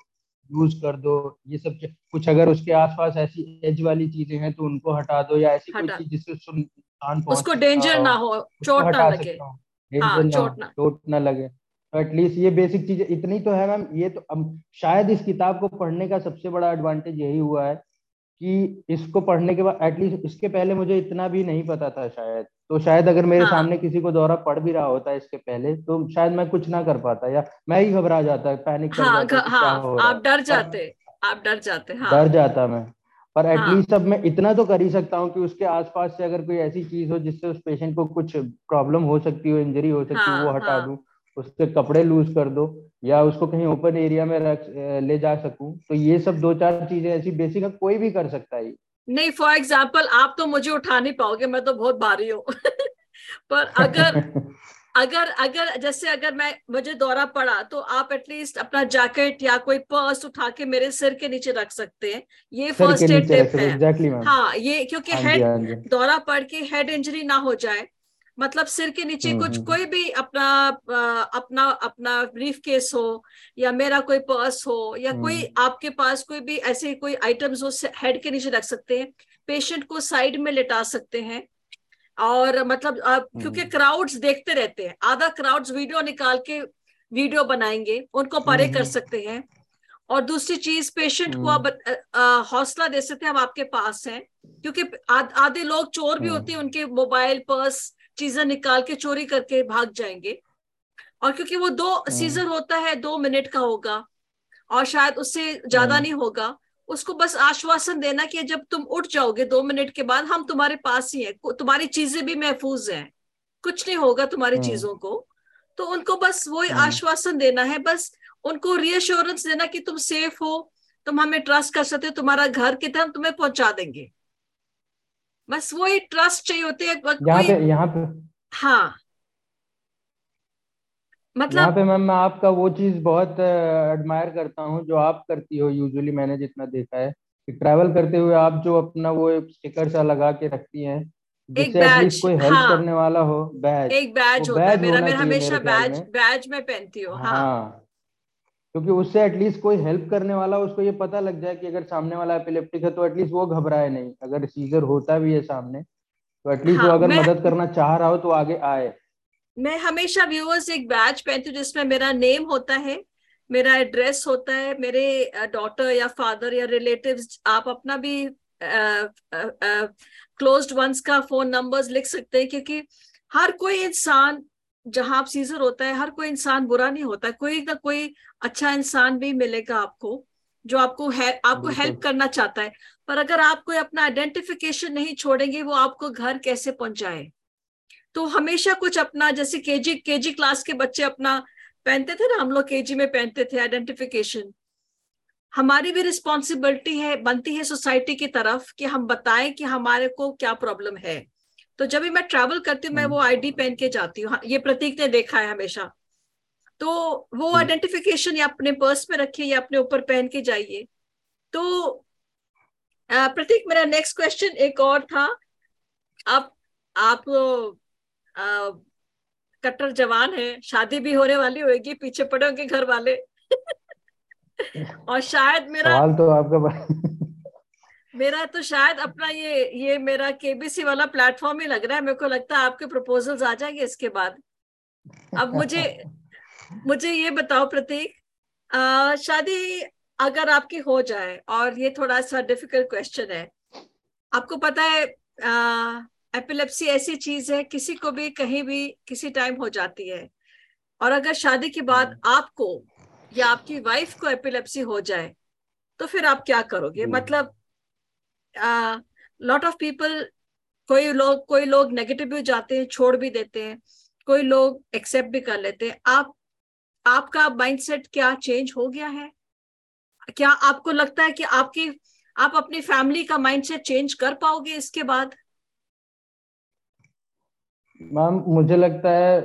यूज़ 0.50 0.74
कर 0.74 0.96
दो 0.96 1.14
ये 1.48 1.58
सब 1.58 1.78
कुछ 2.12 2.28
अगर 2.28 2.48
उसके 2.48 2.72
आसपास 2.72 3.16
ऐसी 3.16 3.60
एज 3.64 3.80
वाली 3.82 4.08
चीज़ें 4.08 4.38
हैं 4.38 4.52
तो 4.52 4.64
उनको 4.64 4.92
हटा 4.92 5.22
दो 5.22 5.36
या 5.38 5.50
ऐसी 5.52 5.72
कोई 5.72 5.88
चीज़ 5.88 6.08
जिससे 6.08 6.32
उसको 6.32 6.52
नुकसान 6.52 7.22
उसको 7.28 7.54
डेंजर 7.54 7.96
हो 7.96 8.02
ना 8.02 8.12
हो 8.12 8.38
चोट 8.64 8.82
ना 8.82 8.88
हटा 8.88 9.08
लगे। 9.08 9.24
सकता 9.24 9.44
हूँ। 9.44 9.58
डेंजर 9.92 10.22
ना 10.24 10.30
चोट 10.30 10.58
ना। 10.58 10.66
चोट 10.66 11.00
ना 11.08 11.18
लगे। 11.18 11.48
तो 11.48 12.00
एटलीस्ट 12.00 12.38
ये 12.38 12.50
बेसिक 12.50 12.86
चीज़ें 12.86 13.06
इतनी 13.08 13.38
तो 13.40 13.50
है 13.50 13.66
मैम 13.68 13.86
ये 13.94 14.08
तो 14.10 14.20
अब 14.30 14.60
शायद 14.74 15.10
इस 15.10 15.24
किताब 15.24 15.60
को 15.60 15.68
पढ़ने 15.68 16.08
का 16.08 16.18
सबसे 16.18 16.48
बड़ा 16.48 16.72
एडवांटेज 16.72 17.20
यही 17.20 17.38
हुआ 17.38 17.66
है 17.66 17.74
कि 18.40 18.82
इसको 18.88 19.20
पढ़ने 19.20 19.54
के 19.54 19.62
बाद 19.62 19.78
एटलीस्ट 19.82 20.24
इसके 20.24 20.48
पहले 20.48 20.74
मुझे 20.74 20.98
इतना 20.98 21.28
भी 21.28 21.44
नहीं 21.44 21.62
पता 21.66 21.88
था 21.90 22.08
शायद। 22.08 22.46
तो 22.68 22.78
शायद 22.78 23.08
अगर 23.08 23.26
मेरे 23.26 23.44
हाँ। 23.44 23.50
सामने 23.50 23.76
किसी 23.78 24.00
को 24.00 24.12
दौरा 24.12 24.34
पड़ 24.36 24.58
भी 24.58 24.72
रहा 24.72 24.84
होता 24.84 25.12
इसके 25.12 25.36
पहले 25.36 25.74
तो 25.76 26.08
शायद 26.08 26.32
मैं 26.32 26.48
कुछ 26.50 26.68
ना 26.68 26.82
कर 26.82 26.96
पाता 26.98 27.28
या 27.28 27.44
मैं 27.68 27.80
ही 27.80 27.92
घबरा 27.92 28.22
जाता 28.22 28.54
पैनिक 28.54 28.94
कर 28.94 29.02
हाँ 29.02 29.24
जाता 29.24 29.36
घ- 29.36 29.42
कि 29.42 29.50
क्या 29.50 29.58
हाँ 29.58 29.80
हो 29.80 29.96
रहा 29.96 30.06
आप 30.08 30.16
है 30.16 30.22
डर 30.22 30.40
जाते 30.42 30.94
आप 31.24 31.42
डर 31.44 31.58
जाते 31.58 31.94
हाँ। 31.94 32.10
डर 32.10 32.28
जाता 32.28 32.66
मैं। 32.66 32.84
पर 33.36 33.46
हाँ। 33.46 33.54
एटलीस्ट 33.54 33.92
अब 33.94 34.00
मैं 34.00 34.22
इतना 34.22 34.52
तो 34.54 34.64
कर 34.64 34.80
ही 34.82 34.90
सकता 34.90 35.16
हूँ 35.16 35.30
कि 35.30 35.40
उसके 35.40 35.64
आसपास 35.64 36.10
से 36.10 36.24
अगर 36.24 36.42
कोई 36.42 36.56
ऐसी 36.56 36.84
चीज़ 36.84 37.10
हो 37.12 37.18
जिससे 37.18 37.46
उस 37.46 37.60
पेशेंट 37.64 37.94
को 37.96 38.04
कुछ 38.04 38.36
प्रॉब्लम 38.36 39.02
हो 39.02 39.18
सकती 39.18 39.50
हो 39.50 39.58
इंजरी 39.58 39.90
हो 39.90 40.04
सकती 40.04 40.30
हो 40.30 40.36
वो 40.36 40.50
हाँ 40.50 40.54
हटा 40.54 40.72
हाँ। 40.72 40.86
दूँ। 40.86 40.96
उसके 41.38 41.66
कपड़े 41.72 42.02
लूज 42.04 42.34
कर 42.34 42.48
दो 42.50 42.66
या 43.04 43.22
उसको 43.22 43.46
कहीं 43.46 43.66
ओपन 43.66 43.96
एरिया 43.96 44.24
में 44.24 44.38
रख 44.40 44.64
ले 45.02 45.18
जा 45.18 45.34
सकूँ। 45.42 45.72
तो 45.88 45.94
ये 45.94 46.18
सब 46.20 46.40
दो 46.40 46.52
चार 46.54 46.86
चीज़ें 46.90 47.10
ऐसी 47.10 47.30
बेसिक 47.32 47.64
है 47.64 47.70
कोई 47.80 47.98
भी 47.98 48.10
कर 48.10 48.28
सकता 48.28 48.56
है 48.56 48.72
नहीं 49.08 49.30
फॉर 49.32 49.56
एग्ज़ाम्पल 49.56 50.08
आप 50.14 50.34
तो 50.38 50.46
मुझे 50.46 50.70
उठा 50.70 50.98
नहीं 51.00 51.12
पाओगे 51.14 51.46
मैं 51.46 51.64
तो 51.64 51.74
बहुत 51.74 51.98
भारी 51.98 52.28
हूँ। 52.28 52.42
पर 53.50 53.72
अगर 53.78 54.22
अगर 54.96 55.28
अगर 55.40 55.76
जैसे 55.80 56.08
अगर 56.08 56.34
मैं 56.34 56.52
मुझे 56.70 56.94
दौरा 56.94 57.24
पड़ा 57.34 57.62
तो 57.62 57.80
आप 57.96 58.12
एटलीस्ट 58.12 58.58
अपना 58.58 58.82
जैकेट 58.84 59.42
या 59.42 59.56
कोई 59.66 59.78
पर्स 59.92 60.24
उठा 60.24 60.48
के 60.50 60.64
मेरे 60.64 60.90
सिर 60.90 61.14
के 61.14 61.28
नीचे 61.28 61.52
रख 61.52 61.70
सकते 61.72 62.12
हैं। 62.12 62.22
ये 62.52 62.70
फ़र्स्ट 62.72 63.10
एड 63.10 63.28
टिप 63.28 63.54
है 63.56 64.10
मैम 64.10 64.26
हाँ 64.28 64.54
ये 64.56 64.84
क्योंकि 64.84 65.12
हाँ 65.12 65.22
हेड 65.22 65.44
हाँ 65.44 65.58
दौरा 65.90 66.16
पड़ 66.26 66.42
के 66.44 66.56
हेड 66.72 66.90
इंजरी 66.90 67.22
ना 67.22 67.36
हो 67.36 67.54
जाए। 67.56 67.86
मतलब 68.40 68.66
सिर 68.66 68.90
के 68.90 69.04
नीचे 69.04 69.30
हम्म 69.30 69.40
कुछ 69.40 69.56
हम्म 69.56 69.64
कोई 69.66 69.84
भी 69.86 70.08
अपना 70.10 70.46
अपना 71.34 71.64
अपना 71.82 72.22
ब्रीफ 72.34 72.58
केस 72.64 72.90
हो 72.94 73.24
या 73.58 73.72
मेरा 73.72 74.00
कोई 74.00 74.18
पर्स 74.28 74.66
हो 74.66 74.96
या 75.00 75.12
कोई 75.12 75.34
हम्म। 75.34 75.62
आपके 75.64 75.90
पास 75.90 76.22
कोई 76.22 76.40
भी 76.40 76.56
ऐसे 76.72 76.94
कोई 76.94 77.14
आइटम्स 77.14 77.62
हो 77.62 77.70
हेड 78.02 78.22
के 78.22 78.30
नीचे 78.30 78.50
रख 78.50 78.64
सकते 78.64 78.98
हैं 78.98 79.12
पेशेंट 79.48 79.84
को 79.84 80.00
साइड 80.00 80.36
में 80.40 80.52
लेटा 80.52 80.82
सकते 80.82 81.22
हैं। 81.22 81.46
और 82.18 82.62
मतलब 82.64 82.98
अ, 82.98 83.18
क्योंकि 83.18 83.64
क्राउड्स 83.64 84.14
देखते 84.16 84.54
रहते 84.54 84.86
हैं 84.86 84.96
आधा 85.02 85.28
क्राउड्स 85.28 85.70
वीडियो 85.70 86.00
निकाल 86.00 86.38
के 86.46 86.60
वीडियो 87.12 87.44
बनाएँगे 87.44 88.04
उनको 88.14 88.40
परे 88.40 88.68
कर। 88.68 88.84
सकते 88.84 89.20
हैं। 89.20 89.42
और 90.10 90.20
दूसरी 90.20 90.56
चीज़ 90.56 90.90
पेशेंट 90.96 91.34
को 91.34 91.48
हम्म। 91.48 92.42
हौसला 92.50 92.88
दे 92.88 93.00
सकते 93.00 93.26
हैं 93.26 93.32
हम 93.32 93.38
आपके 93.38 93.64
पास 93.72 94.06
हैं 94.06 94.20
क्योंकि 94.62 94.82
आधे 95.10 95.62
लोग 95.62 95.90
चोर 95.90 96.18
भी 96.18 96.28
होते 96.28 96.52
हैं 96.52 96.58
उनके 96.58 96.84
मोबाइल 96.86 97.38
पर्स 97.48 97.92
चीज़ें 98.18 98.44
निकाल 98.44 98.82
के 98.82 98.94
चोरी 98.96 99.24
करके 99.26 99.62
भाग 99.62 99.92
जाएँगे। 99.92 100.40
और 101.22 101.32
क्योंकि 101.32 101.56
वो 101.56 101.68
दो 101.70 102.04
सीजर 102.10 102.46
होता 102.46 102.76
है 102.78 102.94
दो 102.96 103.16
मिनट 103.18 103.46
का 103.48 103.60
होगा 103.60 104.04
और 104.70 104.84
शायद 104.84 105.18
उससे 105.18 105.52
ज़्यादा 105.66 105.98
नहीं 105.98 106.12
होगा 106.14 106.56
उसको 106.88 107.14
बस 107.14 107.36
आश्वासन 107.36 107.98
देना 108.00 108.24
कि 108.24 108.42
जब 108.42 108.64
तुम 108.70 108.82
उठ 108.90 109.06
जाओगे 109.06 109.44
दो 109.44 109.62
मिनट 109.62 109.90
के 109.90 110.02
बाद 110.02 110.24
हम 110.24 110.44
तुम्हारे 110.44 110.76
पास 110.76 111.12
ही 111.14 111.22
हैं 111.22 111.32
तुम्हारी 111.54 111.86
चीज़ें 111.88 112.24
भी 112.26 112.34
महफूज 112.34 112.88
हैं 112.90 113.10
कुछ 113.64 113.86
नहीं 113.88 113.96
होगा 113.96 114.24
तुम्हारी 114.26 114.56
हम्म। 114.56 114.68
चीज़ों 114.68 114.94
को। 114.96 115.26
तो 115.78 115.84
उनको 115.86 116.16
बस 116.16 116.44
वही। 116.48 116.70
आश्वासन 116.78 117.36
देना 117.38 117.62
है 117.62 117.78
बस 117.78 118.10
उनको 118.44 118.74
रियश्योरेंस 118.76 119.46
देना 119.46 119.66
कि 119.66 119.78
तुम 119.80 119.96
सेफ़ 119.98 120.42
हो 120.42 120.70
तुम 121.06 121.20
हमें 121.20 121.40
ट्रस्ट 121.40 121.74
कर 121.74 121.84
सकते 121.84 122.06
हो 122.06 122.12
तुम्हारा 122.12 122.46
घर 122.46 122.74
कितना 122.76 123.02
हम 123.02 123.10
तुम्हें 123.10 123.34
पहुँचा 123.36 123.70
देंगे। 123.72 124.10
बस 125.48 125.72
वही 125.74 125.98
ट्रस्ट 126.06 126.46
चाहिए 126.48 126.62
होते 126.62 126.86
हैं 126.86 126.96
यहाँ 126.96 127.42
पे 127.42 127.66
यहाँ 127.66 127.86
पे 127.86 128.00
हाँ। 128.56 128.94
मतलब 131.36 131.58
यहाँ 131.58 131.72
पे 131.72 131.82
मैम 131.84 132.00
मैं 132.00 132.14
आपका 132.14 132.48
वो 132.50 132.68
चीज़ 132.70 132.96
बहुत 133.02 133.40
एडमायर 133.40 134.30
करता 134.30 134.62
हूँ 134.62 134.84
जो 134.86 134.96
आप 134.96 135.24
करती 135.28 135.58
हो। 135.58 135.68
यूजुअली 135.70 136.12
मैंने 136.12 136.36
जितना 136.38 136.66
देखा 136.66 136.98
है 136.98 137.10
कि 137.10 137.52
ट्रैवल 137.52 137.92
करते 137.94 138.16
हुए 138.16 138.34
आप 138.34 138.60
जो 138.64 138.74
अपना 138.82 139.10
वो 139.10 139.30
स्टिकर 139.40 139.88
सा 139.88 140.02
लगा 140.02 140.30
के 140.32 140.48
रखती 140.48 140.84
हैं 140.84 141.02
जिससे 141.48 141.78
एटलीस्ट 141.80 142.22
कोई 142.22 142.32
हेल्प 142.32 142.54
हाँ, 142.54 142.68
करने 142.68 142.92
वाला 142.92 143.20
हो 143.20 143.44
बैज 143.56 143.92
एक 143.92 144.14
बैज 144.14 144.50
होता 144.50 144.64
है 144.64 144.80
मेरा 144.80 145.00
मेरा 145.00 145.18
हमेशा 145.18 145.58
बैज 145.60 145.98
बैज 146.10 146.48
में 146.48 146.60
पहनती 146.62 147.02
हूँ 147.02 147.16
हाँ, 147.16 147.32
हाँ। 147.32 147.87
क्योंकि 148.74 148.90
उससे 148.90 149.24
एटलीस्ट 149.24 149.60
कोई 149.60 149.76
हेल्प 149.76 150.10
करने 150.10 150.34
वाला 150.34 150.58
उसको 150.58 150.82
ये 150.82 150.92
पता 150.92 151.20
लग 151.20 151.40
जाए 151.40 151.56
कि 151.56 151.66
अगर 151.66 151.82
सामने 151.82 152.16
वाला 152.16 152.36
एपिलेप्टिक 152.36 152.84
है 152.84 152.90
तो 152.90 153.06
एटलीस्ट 153.06 153.32
वो 153.32 153.46
घबराए 153.46 153.88
नहीं। 153.88 154.12
अगर 154.22 154.46
सीजर 154.46 154.82
होता 154.82 155.18
भी 155.18 155.34
है 155.34 155.42
सामने 155.42 155.82
तो 155.82 156.52
एटलीस्ट 156.52 156.80
हाँ, 156.80 156.88
वो 156.88 156.94
अगर 156.94 157.20
मदद 157.20 157.42
करना 157.42 157.66
चाह 157.66 157.96
रहा 157.96 158.08
हो 158.08 158.16
तो 158.16 158.30
आगे 158.30 158.56
आए। 158.56 158.94
मैं 159.56 159.78
हमेशा 159.78 160.24
व्यूअर्स 160.24 160.68
एक 160.68 160.88
बैच 160.88 161.20
पहनती 161.20 161.50
हूँ 161.50 161.56
जिसमें 161.56 161.84
मेरा 161.84 162.12
नेम 162.12 162.44
होता 162.44 162.74
है 162.74 163.04
मेरा 163.50 163.76
एड्रेस 163.76 164.24
होता 164.26 164.54
है 164.54 164.80
मेरे 164.80 165.32
डॉटर 165.52 165.90
या 165.90 166.08
फादर 166.08 166.54
या 166.54 166.64
रिलेटिव्स 166.64 167.40
आप 167.46 167.68
अपना 167.68 167.96
भी 167.96 168.30
क्लोज्ड 168.62 170.72
वंस 170.72 171.00
का 171.00 171.20
फ़ोन 171.20 171.48
नंबर्स 171.48 171.88
लिख 171.88 172.06
सकते 172.06 172.38
हैं 172.38 172.48
क्योंकि 172.48 172.86
हर 173.32 173.52
कोई 173.52 173.84
इंसान 173.84 174.44
जहाँ 174.88 175.18
आप 175.18 175.26
सीजर 175.26 175.60
होता 175.60 175.84
है 175.84 175.94
हर 175.94 176.10
कोई 176.10 176.28
इंसान 176.28 176.66
बुरा 176.66 176.90
नहीं 176.90 177.04
होता। 177.04 177.30
कोई 177.30 177.60
ना 177.60 177.74
कोई 177.74 178.14
अच्छा 178.42 178.72
इंसान 178.72 179.18
भी 179.18 179.32
मिलेगा 179.32 179.76
आपको 179.76 180.24
जो 180.64 180.78
आपको 180.78 181.08
है 181.10 181.40
आपको 181.46 181.68
हेल्प 181.68 182.00
करना 182.02 182.26
चाहता 182.26 182.62
है। 182.62 182.72
पर 183.08 183.18
अगर 183.18 183.40
आप 183.40 183.62
कोई 183.66 183.76
अपना 183.76 184.02
आइडेंटिफिकेशन 184.02 184.92
नहीं 184.92 185.14
छोड़ेंगे 185.14 185.62
वो 185.62 185.72
आपको 185.72 186.10
घर 186.10 186.38
कैसे 186.38 186.72
पहुँचाए? 186.72 187.30
तो 188.14 188.26
हमेशा 188.26 188.72
कुछ 188.74 188.98
अपना 188.98 189.30
जैसे 189.30 189.58
केजी 189.58 189.94
केजी 189.94 190.32
क्लास 190.32 190.62
के 190.62 190.72
बच्चे 190.72 191.02
अपना 191.02 191.38
पहनते 191.86 192.14
थे 192.14 192.28
ना 192.28 192.42
हम 192.42 192.50
लोग 192.50 192.68
केजी 192.68 192.94
में 192.94 193.06
पहनते 193.12 193.44
थे 193.44 193.58
आइडेंटिफिकेशन 193.58 194.52
हमारी 195.52 195.92
भी 195.92 196.02
रिस्पॉन्सिबिलिटी 196.02 196.98
है 196.98 197.16
बनती 197.16 197.54
है 197.54 197.64
सोसाइटी 197.64 198.14
की 198.14 198.26
तरफ़ 198.26 198.72
कि 198.78 198.84
हम 198.84 199.06
बताएँ 199.06 199.50
कि 199.52 199.64
हमारे 199.64 200.08
को 200.08 200.32
क्या 200.32 200.52
प्रॉब्लम 200.52 200.96
है। 200.96 201.26
तो 201.78 201.86
जब 201.86 202.02
भी 202.02 202.10
मैं 202.10 202.22
ट्रैवल 202.28 202.60
करती 202.60 202.88
हूँ 202.88 202.94
मैं 202.94 203.04
वो 203.06 203.18
आईडी 203.18 203.50
पहन 203.50 203.74
के 203.74 203.88
जाती 203.88 204.20
हूँ। 204.20 204.30
हाँ, 204.30 204.40
ये 204.44 204.58
प्रतीक 204.58 205.00
ने 205.00 205.08
देखा 205.08 205.40
है 205.40 205.50
हमेशा। 205.50 205.90
तो 206.80 207.28
वो 207.34 207.54
आइडेंटिफिकेशन 207.56 208.36
या 208.36 208.46
अपने 208.46 208.72
पर्स 208.72 209.06
में 209.10 209.16
रखिए 209.18 209.46
या 209.46 209.60
अपने 209.60 209.78
ऊपर 209.78 210.00
पहन 210.00 210.28
के 210.28 210.40
जाइए। 210.40 210.86
तो 211.52 212.04
प्रतीक 213.10 213.64
मेरा 213.68 213.84
नेक्स्ट 213.84 214.16
क्वेश्चन 214.16 214.46
एक 214.46 214.80
और 214.80 215.02
था। 215.02 215.36
आप 216.26 216.54
आप 216.96 217.24
कट्टर 219.64 219.92
जवान 219.92 220.34
है 220.34 220.60
शादी 220.60 221.00
भी 221.00 221.12
होने 221.12 221.36
वाली 221.36 221.60
होगी 221.60 221.94
पीछे 221.94 222.24
पड़े 222.24 222.46
होंगे 222.46 222.66
घर 222.66 222.84
वाले। 222.84 223.16
और 225.08 225.20
शायद 225.20 225.68
मेरा 225.68 225.96
सवाल 225.96 226.12
तो 226.12 226.28
आपका 226.30 226.58
मेरा 228.18 228.44
तो 228.46 228.62
शायद 228.64 228.98
अपना 229.00 229.28
ये 229.28 229.64
ये 229.76 229.96
मेरा 230.00 230.30
केबीसी 230.36 230.84
वाला 230.84 231.06
प्लेटफॉर्म 231.08 231.60
ही 231.60 231.66
लग 231.66 231.84
रहा 231.84 231.96
है 231.96 232.02
मेरे 232.02 232.18
को 232.18 232.26
लगता 232.26 232.58
है 232.58 232.64
आपके 232.64 232.86
प्रपोजल्स 232.86 233.42
आ 233.42 233.54
जाएँगे 233.54 233.84
इसके 233.84 234.08
बाद 234.10 234.36
अब 235.38 235.54
मुझे 235.54 235.84
मुझे 236.86 237.12
ये 237.12 237.30
बताओ 237.32 237.66
प्रतीक 237.68 238.14
शादी 239.20 239.80
अगर 240.18 240.50
आपकी 240.50 240.78
हो 240.80 241.00
जाए 241.02 241.36
और 241.48 241.78
ये 241.78 241.94
थोड़ा 241.98 242.20
सा 242.22 242.40
डिफ़िकल्ट 242.42 242.88
क्वेश्चन 242.90 243.30
है 243.30 243.46
आपको 244.32 244.56
पता 244.58 244.82
है 244.84 245.02
एपिलेप्सी 246.34 246.86
ऐसी 246.88 247.14
चीज़ 247.18 247.52
है 247.52 247.62
किसी 247.66 247.94
को 247.94 248.10
भी 248.12 248.28
कहीं 248.32 248.62
भी 248.62 248.86
किसी 249.08 249.30
टाइम 249.30 249.54
हो 249.56 249.68
जाती 249.70 250.08
है 250.08 250.28
और 251.00 251.12
अगर 251.12 251.32
शादी 251.36 251.68
के 251.70 251.80
बाद 251.82 252.08
हम्म। 252.08 252.34
आपको 252.34 252.68
या 253.32 253.46
आपकी 253.48 253.78
वाइफ 253.80 254.14
को 254.14 254.28
एपिलेप्सी 254.28 254.80
हो 254.82 255.00
जाए 255.02 255.34
तो 256.00 256.06
फिर 256.06 256.26
आप 256.26 256.42
क्या 256.46 256.60
करोगे 256.64 257.02
हम्म। 257.02 257.16
मतलब 257.16 257.54
लॉट 259.40 259.64
ऑफ़ 259.64 259.76
पीपल 259.80 260.22
कोई 260.88 261.12
लोग 261.12 261.44
कोई 261.46 261.64
लोग 261.64 261.92
नेगेटिव 261.92 262.28
भी 262.28 262.42
जाते 262.42 262.78
हैं, 262.78 262.86
छोड़ 262.86 263.16
भी 263.16 263.30
देते 263.30 263.62
हैं, 263.62 263.78
कोई 264.28 264.42
लोग 264.42 264.82
एक्सेप्ट 264.94 265.30
भी 265.30 265.40
कर 265.40 265.60
लेते 265.60 265.88
हैं। 265.88 265.98
आप, 266.06 266.32
आपका 267.06 267.48
माइंडसेट 267.48 268.06
क्या 268.12 268.34
चेंज 268.34 268.72
हो 268.76 268.88
गया 268.88 269.08
है? 269.08 269.30
क्या 270.36 270.48
आपको 270.48 270.90
लगता 270.90 271.24
है 271.24 271.32
कि 271.32 271.42
आपकी, 271.42 271.88
आप 272.36 272.52
अपनी 272.56 272.80
फैमिली 272.80 273.24
का 273.24 273.38
माइंडसेट 273.38 273.80
चेंज 273.80 274.14
कर 274.14 274.34
पाओगे 274.34 274.74
इसके 274.74 275.02
बाद? 275.02 275.34
मैम 278.00 278.42
मुझे 278.48 278.76
लगता 278.76 279.10
है 279.10 279.40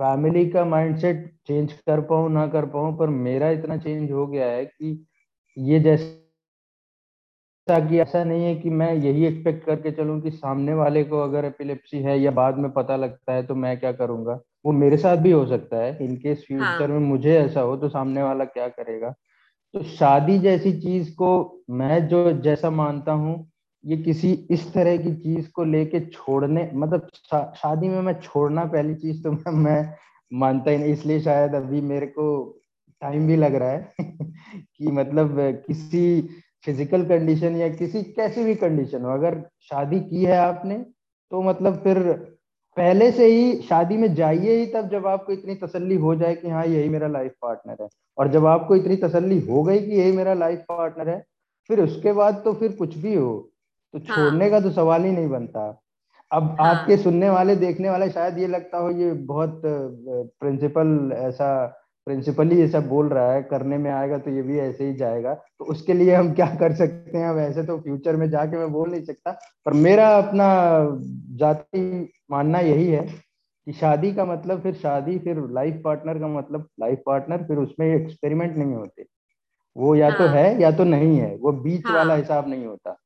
फैमिली 0.00 0.48
का 0.50 0.64
माइंडसेट 0.64 1.26
चेंज 1.46 1.72
कर 1.72 2.00
पाऊँ, 2.00 2.32
ना 2.32 2.46
कर 2.46 2.66
पाऊँ, 2.66 2.96
पर 2.98 3.08
मेरा 3.08 3.50
इतना 3.50 3.76
चेंज 3.76 4.10
हो 4.12 4.26
गया 4.26 4.46
है 4.46 4.64
कि 4.64 5.06
ये 5.58 5.80
जैसा 5.80 6.23
कि 7.70 7.98
ऐसा 7.98 8.24
नहीं 8.24 8.44
है 8.44 8.54
कि 8.54 8.70
मैं 8.70 8.94
यही 8.94 9.26
एक्सपेक्ट 9.26 9.66
करके 9.66 9.90
चलूँ 9.90 10.20
कि 10.20 10.30
सामने 10.30 10.74
वाले 10.74 11.04
को 11.04 11.20
अगर 11.20 11.44
एपिलेप्सी 11.44 11.98
है 11.98 12.20
या 12.20 12.30
बाद 12.30 12.58
में 12.58 12.70
पता 12.70 12.96
लगता 12.96 13.32
है 13.32 13.46
तो 13.46 13.54
मैं 13.54 13.80
क्या 13.80 13.92
करूँगा? 13.92 14.40
वो 14.66 14.72
मेरे 14.72 14.96
साथ 14.96 15.16
भी 15.16 15.30
हो 15.30 15.46
सकता 15.46 15.76
है। 15.76 16.04
इनकेस 16.04 16.44
फ्यूचर 16.48 16.64
हाँ. 16.64 16.88
में 16.88 16.98
मुझे 16.98 17.38
ऐसा 17.38 17.60
हो 17.60 17.76
तो 17.76 17.88
सामने 17.88 18.22
वाला 18.22 18.44
क्या 18.44 18.68
करेगा? 18.68 19.14
तो 19.74 19.82
शादी 19.82 20.38
जैसी 20.38 20.72
चीज़ 20.72 21.14
को 21.14 21.62
मैं 21.70 22.08
जो 22.08 22.32
जैसा 22.32 22.70
मानता 22.70 23.12
हूँ 23.12 23.50
ये 23.84 23.96
किसी 23.96 24.32
इस 24.50 24.74
तरह 24.74 24.96
की 24.96 25.14
चीज़ 25.14 25.50
को 25.50 25.64
लेके 25.64 26.00
छोड़ने 26.00 26.70
मतलब 26.74 27.08
शा, 27.14 27.52
शादी 27.56 27.88
में 27.88 28.00
मैं 28.00 28.20
छोड़ना 28.20 28.64
पहली 28.64 28.94
चीज़ 28.94 29.22
तो 29.22 29.32
मैं, 29.32 29.52
मैं 29.52 29.94
मानता 30.32 30.70
ही 30.70 30.78
नहीं। 30.78 30.92
इसलिए 30.92 31.20
शायद 31.20 31.54
अभी 31.54 31.80
मेरे 31.80 32.06
को 32.06 32.58
टाइम 33.00 33.26
भी 33.26 33.36
लग 33.36 33.54
रहा 33.54 33.70
है 33.70 33.92
कि 34.56 34.86
मतलब 34.86 35.36
किसी 35.66 36.28
फ़िज़िकल 36.66 37.04
कंडीशन 37.04 37.56
या 37.56 37.68
किसी 37.68 38.02
कैसी 38.02 38.44
भी 38.44 38.54
कंडीशन 38.54 39.02
हो 39.02 39.10
अगर 39.10 39.42
शादी 39.70 40.00
की 40.00 40.24
है 40.24 40.36
आपने 40.36 40.74
तो 41.32 41.42
मतलब 41.42 41.82
फिर 41.84 41.98
पहले 42.76 43.10
से 43.12 43.26
ही 43.26 43.60
शादी 43.62 43.96
में 43.96 44.14
जाइए 44.14 44.56
ही 44.56 44.66
तब 44.66 44.88
जब 44.88 45.06
आपको 45.06 45.32
इतनी 45.32 45.54
तसल्ली 45.54 45.94
हो 45.96 46.14
जाए 46.14 46.34
कि 46.34 46.48
हाँ 46.48 46.64
यही 46.66 46.88
मेरा 46.88 47.08
लाइफ 47.08 47.32
पार्टनर 47.42 47.82
है 47.82 47.88
और 48.18 48.28
जब 48.28 48.46
आपको 48.46 48.76
इतनी 48.76 48.96
तसल्ली 48.96 49.38
हो 49.40 49.62
गई 49.62 49.78
कि 49.78 49.92
यही 49.92 50.12
मेरा 50.12 50.34
लाइफ 50.34 50.64
पार्टनर 50.68 51.08
है 51.08 51.24
फिर 51.70 51.80
उसके 51.80 52.12
बाद 52.12 52.42
तो 52.44 52.52
फिर 52.52 52.72
कुछ 52.72 52.96
भी 52.96 53.14
हो 53.14 53.32
तो 53.94 53.98
हाँ। 53.98 54.16
छोड़ने 54.16 54.50
का 54.50 54.60
तो 54.60 54.70
सवाल 54.70 55.04
ही 55.04 55.12
नहीं 55.12 55.28
बनता 55.28 55.68
अब 56.30 56.56
हाँ. 56.60 56.70
आपके 56.70 56.96
सुनने 56.96 57.30
वाले 57.30 57.56
देखने 57.56 57.90
वाले 57.90 58.10
शायद 58.10 58.38
ये 58.38 58.46
लगता 58.46 58.78
हो 58.78 58.90
ये 58.90 59.12
बहुत 59.12 59.62
प्रिंसिपल 59.64 61.12
ऐसा 61.16 61.50
प्रिंसिपली 62.06 62.62
ऐसा 62.62 62.80
बोल 62.80 63.08
रहा 63.08 63.32
है 63.32 63.42
करने 63.42 63.78
में 63.78 63.90
आएगा 63.90 64.18
तो 64.18 64.30
ये 64.30 64.42
भी 64.42 64.58
ऐसे 64.58 64.86
ही 64.86 64.94
जाएगा। 64.94 65.34
तो 65.34 65.64
उसके 65.64 65.92
लिए 65.92 66.14
हम 66.14 66.32
क्या 66.32 66.46
कर 66.46 66.74
सकते 66.74 67.18
हैं? 67.18 67.30
वैसे 67.30 67.62
तो 67.62 67.78
फ्यूचर 67.78 68.16
में 68.16 68.30
जाके 68.30 68.56
मैं 68.56 68.72
बोल 68.72 68.90
नहीं 68.90 69.04
सकता। 69.04 69.30
पर 69.66 69.72
मेरा 69.72 70.08
अपना 70.08 70.46
जाति 71.36 72.12
मानना 72.30 72.58
यही 72.58 72.88
है 72.88 73.06
कि 73.66 73.72
शादी 73.72 74.14
का 74.14 74.24
मतलब 74.24 74.60
फिर 74.60 74.74
शादी 74.74 75.18
फिर 75.18 75.48
लाइफ 75.50 75.82
पार्टनर 75.84 76.18
का 76.18 76.28
मतलब 76.28 76.68
लाइफ 76.80 77.02
पार्टनर 77.06 77.38
फिर 77.38 77.56
उसमें 77.56 77.86
एक्सपेरिमेंट 77.86 78.56
नहीं 78.56 78.74
होते। 78.74 79.06
वो 79.76 79.94
या 79.94 80.10
तो 80.10 80.18
हाँ. 80.18 80.28
तो 80.28 80.34
है 80.34 80.62
या 80.62 80.70
तो 80.70 80.84
नहीं 80.84 81.16
है। 81.18 81.36
वो 81.36 81.52
बीच 81.52 81.86
हाँ. 81.86 81.96
वाला 81.96 82.14
हिसाब 82.14 82.48
नहीं 82.48 82.66
होता। 82.66 83.00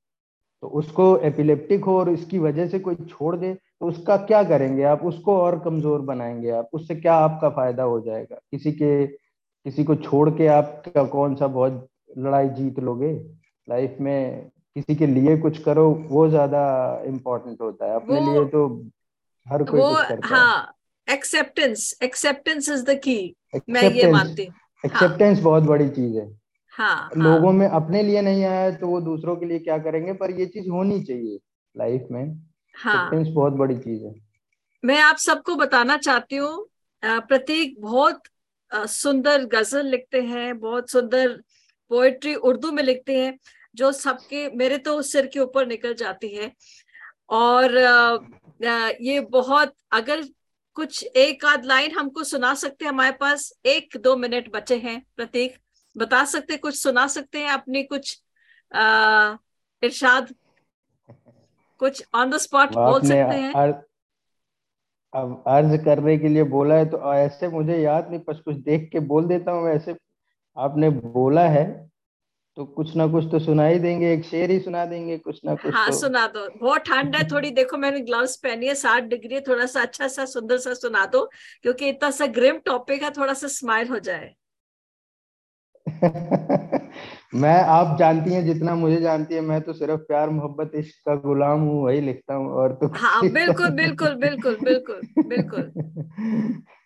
तो 0.62 0.66
उसको 0.68 1.16
एपिलेप्टिक 1.18 1.84
हो 1.84 1.98
और 1.98 2.10
इसकी 2.10 2.38
वजह 2.38 2.66
से 2.66 2.78
कोई 2.78 2.94
छोड़ 2.94 3.36
दे 3.36 3.58
उसका 3.80 4.16
क्या 4.18 4.42
करेंगे 4.44 4.82
आप? 4.82 5.02
उसको 5.02 5.36
और 5.38 5.58
कमज़ोर 5.58 6.00
बनाएँगे 6.02 6.50
आप। 6.50 6.70
उससे 6.72 6.94
क्या 6.94 7.14
आपका 7.16 7.48
फ़ायदा 7.50 7.82
हो 7.82 8.00
जाएगा? 8.00 8.36
किसी 8.52 8.72
के 8.72 9.06
किसी 9.06 9.84
को 9.84 9.94
छोड़ 9.94 10.28
के 10.30 10.46
आप 10.46 10.82
कौन 11.12 11.34
सा 11.34 11.46
बहुत 11.46 11.88
लड़ाई 12.18 12.48
जीत 12.48 12.78
लोगे? 12.80 13.12
लाइफ 13.68 13.96
में 14.00 14.50
किसी 14.76 14.94
के 14.94 15.06
लिए 15.06 15.36
कुछ 15.38 15.58
करो 15.62 15.88
वो 16.10 16.28
ज़्यादा 16.28 16.62
इम्पोर्टेंट 17.06 17.60
होता 17.60 17.86
है। 17.86 17.94
अपने 17.94 18.20
लिए 18.22 18.44
तो 18.46 18.66
हर 19.46 19.62
कोई 19.64 19.80
वो 19.80 19.88
कुछ 19.88 20.06
करता 20.08 20.28
हाँ। 20.28 20.74
Acceptance 21.08 21.98
acceptance 22.02 22.68
is 22.68 22.84
the 22.84 22.98
key 22.98 23.34
मैं 23.70 23.82
ये 23.82 24.10
मानती 24.12 24.44
हूँ। 24.44 24.54
एक्सेप्टेंस 24.84 25.36
हाँ. 25.36 25.44
बहुत 25.44 25.62
बड़ी 25.62 25.88
चीज़ 25.88 26.16
है। 26.18 26.26
हाँ, 26.72 26.96
हाँ, 26.96 27.10
लोगों 27.16 27.52
में 27.52 27.66
अपने 27.66 28.02
लिए 28.02 28.20
नहीं 28.22 28.44
आया 28.44 28.70
तो 28.70 28.88
वो 28.88 29.00
दूसरों 29.00 29.36
के 29.36 29.46
लिए 29.46 29.58
क्या 29.58 29.78
करेंगे? 29.78 30.12
पर 30.12 30.30
ये 30.30 30.46
चीज़ 30.46 30.68
होनी 30.70 31.02
चाहिए 31.02 31.38
लाइफ 31.74 32.06
में। 32.10 32.47
हाँ। 32.78 33.10
बहुत 33.24 33.52
बड़ी 33.52 33.76
चीज़ 33.76 34.04
है। 34.04 34.14
मैं 34.82 34.98
आप 35.00 35.16
सबको 35.16 35.54
बताना 35.56 35.96
चाहती 35.98 36.36
हूँ 36.36 36.66
प्रतीक 37.02 37.80
बहुत 37.80 38.22
सुंदर 38.72 39.44
गज़ल 39.46 39.86
लिखते 39.86 40.20
हैं 40.22 40.58
बहुत 40.60 40.90
सुंदर 40.90 41.36
पोएट्री 41.90 42.34
उर्दू 42.34 42.72
में 42.72 42.82
लिखते 42.82 43.18
हैं 43.18 43.38
जो 43.74 43.90
सबके 43.92 44.48
मेरे 44.56 44.78
तो 44.78 45.00
सिर 45.02 45.26
के 45.26 45.40
ऊपर 45.40 45.66
निकल 45.66 45.94
जाती 45.94 46.28
है। 46.28 46.52
और 47.30 47.76
ये 49.02 49.20
बहुत 49.30 49.74
अगर 49.92 50.22
कुछ 50.76 51.02
एक 51.04 51.44
आध 51.44 51.64
लाइन 51.64 51.98
हमको 51.98 52.24
सुना 52.24 52.54
सकते 52.54 52.84
हैं 52.84 52.92
हमारे 52.92 53.12
पास 53.12 53.52
एक 53.66 53.96
दो 53.96 54.16
मिनट 54.16 54.50
बचे 54.52 54.76
हैं 54.78 55.00
प्रतीक। 55.16 55.56
बता 55.96 56.24
सकते 56.24 56.56
कुछ 56.56 56.74
सुना 56.76 57.06
सकते 57.08 57.38
हैं 57.38 57.50
अपनी 57.50 57.82
कुछ 57.84 58.18
इरशाद? 59.82 60.34
कुछ 61.80 62.04
ऑन 62.14 62.30
द 62.30 62.38
स्पॉट 62.38 62.72
बोल 62.74 63.00
सकते 63.00 63.14
हैं? 63.14 63.52
अर, 63.52 63.72
अब 65.12 65.44
अर्ज़ 65.46 65.76
करने 65.84 66.16
के 66.18 66.28
लिए 66.28 66.42
बोला 66.44 66.74
है 66.74 66.84
तो 66.90 67.14
ऐसे 67.14 67.48
मुझे 67.48 67.76
याद 67.78 68.10
नहीं 68.10 68.20
बस 68.28 68.40
कुछ 68.44 68.56
देख 68.56 68.88
के 68.92 69.00
बोल 69.00 69.26
देता 69.26 69.52
हूँ 69.52 69.64
वैसे। 69.64 69.96
आपने 70.56 70.90
बोला 70.90 71.46
है 71.48 71.64
तो 72.56 72.64
कुछ 72.64 72.94
ना 72.96 73.06
कुछ 73.06 73.24
तो 73.30 73.38
सुना 73.38 73.66
ही 73.66 73.78
देंगे 73.78 74.12
एक 74.12 74.24
शेर 74.24 74.50
ही 74.50 74.58
सुना 74.60 74.84
देंगे 74.84 75.18
कुछ 75.18 75.40
ना 75.44 75.54
कुछ 75.54 75.74
हाँ 75.74 75.86
तो... 75.90 75.96
सुना 75.96 76.26
दो। 76.26 76.48
बहुत 76.60 76.80
ठंड 76.80 77.16
है 77.16 77.22
थोड़ी 77.28 77.50
देखो 77.50 77.76
मैंने 77.76 78.00
ग्लव्स 78.00 78.36
पहनी 78.36 78.66
है 78.66 78.74
साठ 78.74 79.02
डिग्री 79.02 79.34
है 79.34 79.40
थोड़ा 79.40 79.66
सा 79.66 79.82
अच्छा 79.82 80.08
सा 80.08 80.24
सुंदर 80.24 80.58
सा 80.58 80.74
सुना 80.74 81.04
दो 81.06 81.24
क्योंकि 81.62 81.88
इतना 81.88 82.10
सा 82.10 82.26
ग्रिम 82.26 82.58
टॉपिक 82.58 83.02
है 83.02 83.10
थोड़ा 83.10 83.34
सा 83.34 83.48
स्माइल 83.48 83.88
हो 83.88 83.98
जाए। 83.98 84.34
मैं 87.32 87.62
आप 87.62 87.98
जानती 87.98 88.32
हैं 88.32 88.44
जितना 88.44 88.74
मुझे 88.74 89.00
जानती 89.00 89.34
है 89.34 89.40
मैं 89.40 89.60
तो 89.60 89.72
सिर्फ़ 89.72 90.00
प्यार 90.00 90.30
मोहब्बत 90.30 90.70
इश्क 90.74 90.94
का 91.06 91.14
गुलाम 91.14 91.60
हूँ 91.60 91.82
वही 91.84 92.00
लिखता 92.00 92.34
हूँ 92.34 92.50
और 92.50 92.72
तो 92.72 92.86
हाँ 92.86 93.22
बिल्कुल 93.30 93.70
बिल्कुल 93.70 94.14
बिल्कुल 94.14 94.56
बिल्कुल 94.56 95.00
बिल्कुल। 95.18 95.72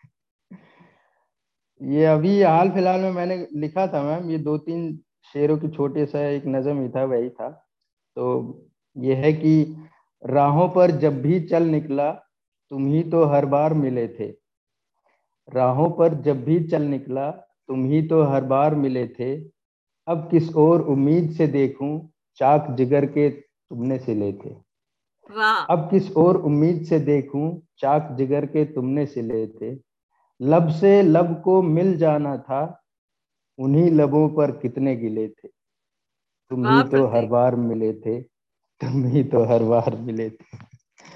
ये 1.81 2.05
अभी 2.05 2.43
हाल 2.43 2.71
फ़िलहाल 2.71 3.01
में 3.01 3.11
मैंने 3.11 3.47
लिखा 3.57 3.87
था 3.87 4.03
मैम 4.03 4.31
ये 4.31 4.39
दो 4.39 4.59
तीन 4.59 4.99
शेरों 5.35 5.59
की 5.59 5.69
छोटे 5.69 6.07
सा 6.07 6.21
एक 6.21 6.43
नजम 6.47 6.83
ही 6.83 6.89
था 6.89 7.05
वही 7.05 7.29
था। 7.31 7.49
तो 8.17 8.27
ये 8.97 9.15
है 9.15 9.33
कि 9.33 9.77
राहों 10.23 10.69
पर 10.69 10.91
जब 10.91 11.23
भी 11.23 11.41
चल 11.41 11.63
निकला 11.63 12.11
तुम 12.71 12.87
ही 12.87 13.03
तो 13.03 13.25
हर 13.25 13.47
बार 13.47 13.75
मिले 13.75 14.09
थे। 14.09 14.27
राहों 15.49 15.91
पर 15.91 16.15
जब 16.15 16.45
भी 16.45 16.61
चल 16.69 16.83
निकला 16.83 17.31
तुम 17.31 17.85
ही 17.85 18.03
तो 18.09 18.23
हर 18.23 18.45
बार 18.45 18.75
मिले 18.75 19.07
थे। 19.09 19.52
अब 20.07 20.29
किस 20.31 20.55
और 20.57 20.83
उम्मीद 20.89 21.31
से 21.33 21.47
देखूँ 21.49 21.93
चाक 22.41 22.67
जिगर 22.77 23.07
के 23.07 23.29
तुमने 23.31 23.99
सिले 23.99 24.33
थे। 24.35 24.51
अब 25.71 25.89
किस 25.91 26.11
और 26.17 26.37
उम्मीद 26.43 26.85
से 26.87 26.99
देखूँ 27.01 27.47
चाक 27.79 28.09
जिगर 28.19 28.47
के 28.47 28.65
तुमने 28.65 29.07
सिले 29.07 29.47
थे। 29.49 29.73
लब 30.41 30.71
से 30.71 31.01
लब 31.03 31.41
को 31.43 31.61
मिल 31.63 31.97
जाना 31.99 32.37
था 32.39 32.63
उन्हीं 33.59 33.91
लबों 33.91 34.29
पर 34.29 34.51
कितने 34.59 34.95
गिले 34.97 35.27
थे। 35.29 35.49
तुम 35.49 36.67
ही 36.67 36.83
तो 36.91 37.07
हर 37.09 37.27
बार 37.27 37.57
मिले 37.59 37.93
थे 37.95 38.21
तुम 38.81 39.05
ही 39.07 39.23
तो 39.25 39.45
हर 39.45 39.63
बार 39.65 39.97
मिले 39.99 40.29
थे। 40.31 40.59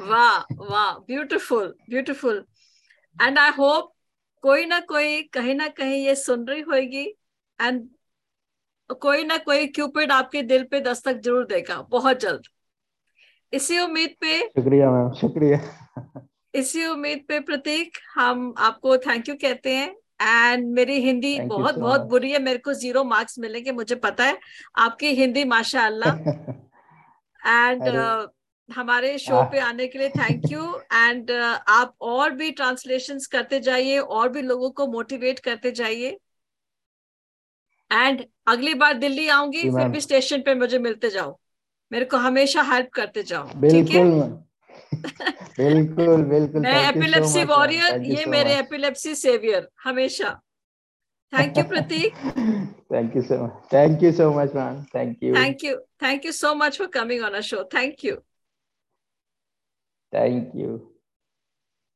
वाह 0.03 0.55
वाह 0.63 0.93
beautiful 1.01 1.75
beautiful 1.91 2.45
and 3.17 3.39
I 3.39 3.51
hope 3.51 3.93
कोई 4.45 4.67
ना 4.67 4.81
कोई 4.89 5.23
कहीं 5.33 5.55
ना 5.55 5.69
कहीं 5.71 6.05
ये 6.07 6.15
सुन 6.17 6.47
रही 6.47 6.61
होगी। 6.63 7.05
एंड 7.59 7.89
कोई 8.91 9.25
ना 9.25 9.37
कोई 9.39 9.67
क्यूपिड 9.67 10.13
आपके 10.13 10.43
दिल 10.45 10.63
पे 10.71 10.81
दस्तक 10.81 11.21
ज़रूर 11.21 11.45
देगा 11.47 11.81
बहुत 11.91 12.21
जल्द। 12.21 12.43
इसी 13.53 13.79
उम्मीद 13.81 14.15
पे 14.21 14.39
शुक्रिया 14.41 14.91
मैम 14.91 15.13
शुक्रिया। 15.21 15.59
इसी 16.55 16.87
उम्मीद 16.87 17.25
पे 17.29 17.41
प्रतीक 17.41 17.99
हम 18.15 18.53
आपको 18.59 18.97
थैंक 18.99 19.29
यू 19.29 19.35
कहते 19.43 19.75
हैं। 19.75 19.89
एंड 20.23 20.67
मेरी 20.75 21.01
हिंदी 21.01 21.37
Thank 21.37 21.49
बहुत 21.51 21.75
so 21.75 21.81
बहुत 21.81 22.01
much. 22.01 22.09
बुरी 22.11 22.31
है 22.33 22.39
मेरे 22.43 22.59
को 22.59 22.73
ज़ीरो 22.75 23.05
मार्क्स 23.05 23.39
मिलेंगे 23.39 23.73
मुझे 23.73 23.95
पता 24.05 24.25
है। 24.25 24.39
आपकी 24.79 25.15
हिंदी 25.15 25.45
माशाल्लाह। 25.47 26.17
एंड 27.43 27.83
uh, 27.83 28.27
हमारे 28.69 29.17
शो 29.19 29.43
पे 29.51 29.59
आने 29.61 29.87
के 29.87 29.99
लिए 29.99 30.09
थैंक 30.09 30.51
यू 30.53 30.63
एंड 30.93 31.31
आप 31.31 31.95
और 32.03 32.31
भी 32.35 32.51
ट्रांसलेशंस 32.53 33.27
करते 33.35 33.61
जाइए 33.61 33.99
और 33.99 34.29
भी 34.29 34.43
लोगों 34.43 34.71
को 34.71 34.87
मोटिवेट 34.93 35.39
करते 35.39 35.73
जाइए। 35.73 36.17
एंड 37.91 38.25
अगली 38.49 38.75
बार 38.75 38.95
दिल्ली 38.99 39.29
आऊँगी 39.29 39.63
फिर 39.71 39.89
भी 39.89 40.01
स्टेशन 40.01 40.43
पे 40.43 40.55
मुझे 40.55 40.79
मिलते 40.79 41.11
जाओ। 41.11 41.39
मेरे 41.91 42.05
को 42.05 42.17
हमेशा 42.17 42.63
हेल्प 42.73 42.89
करते 42.95 43.23
जाओ 43.23 43.47
ठीक 43.71 43.91
है? 43.91 44.05
बिल्कुल 45.59 46.23
बिल्कुल 46.31 46.61
मैं 46.63 46.89
एपिलेप्सी 46.89 47.45
वॉरियर 47.45 48.03
ये 48.05 48.25
मेरे 48.27 48.59
एपिलेप्सी 48.59 49.15
सेवियर 49.15 49.69
हमेशा। 49.85 50.31
Thank 51.33 51.59
you 51.59 51.65
Prateek 51.65 52.15
thank 52.93 53.17
you 53.17 53.23
so 53.23 53.45
much 53.45 53.73
thank 53.73 54.03
you 54.03 54.13
so 54.13 54.31
much 54.33 54.55
ma'am 54.55 54.83
thank 54.95 55.23
you 55.23 55.35
thank 55.37 55.65
you 55.65 55.77
thank 56.03 56.27
you 56.27 56.33
so 56.33 56.55
much 56.55 56.79
for 56.79 56.87
coming 56.95 57.25
on 57.25 57.35
a 57.35 57.41
show 57.51 57.63
thank 57.75 58.05
you 58.05 58.17
thank 60.13 60.53
you 60.57 60.77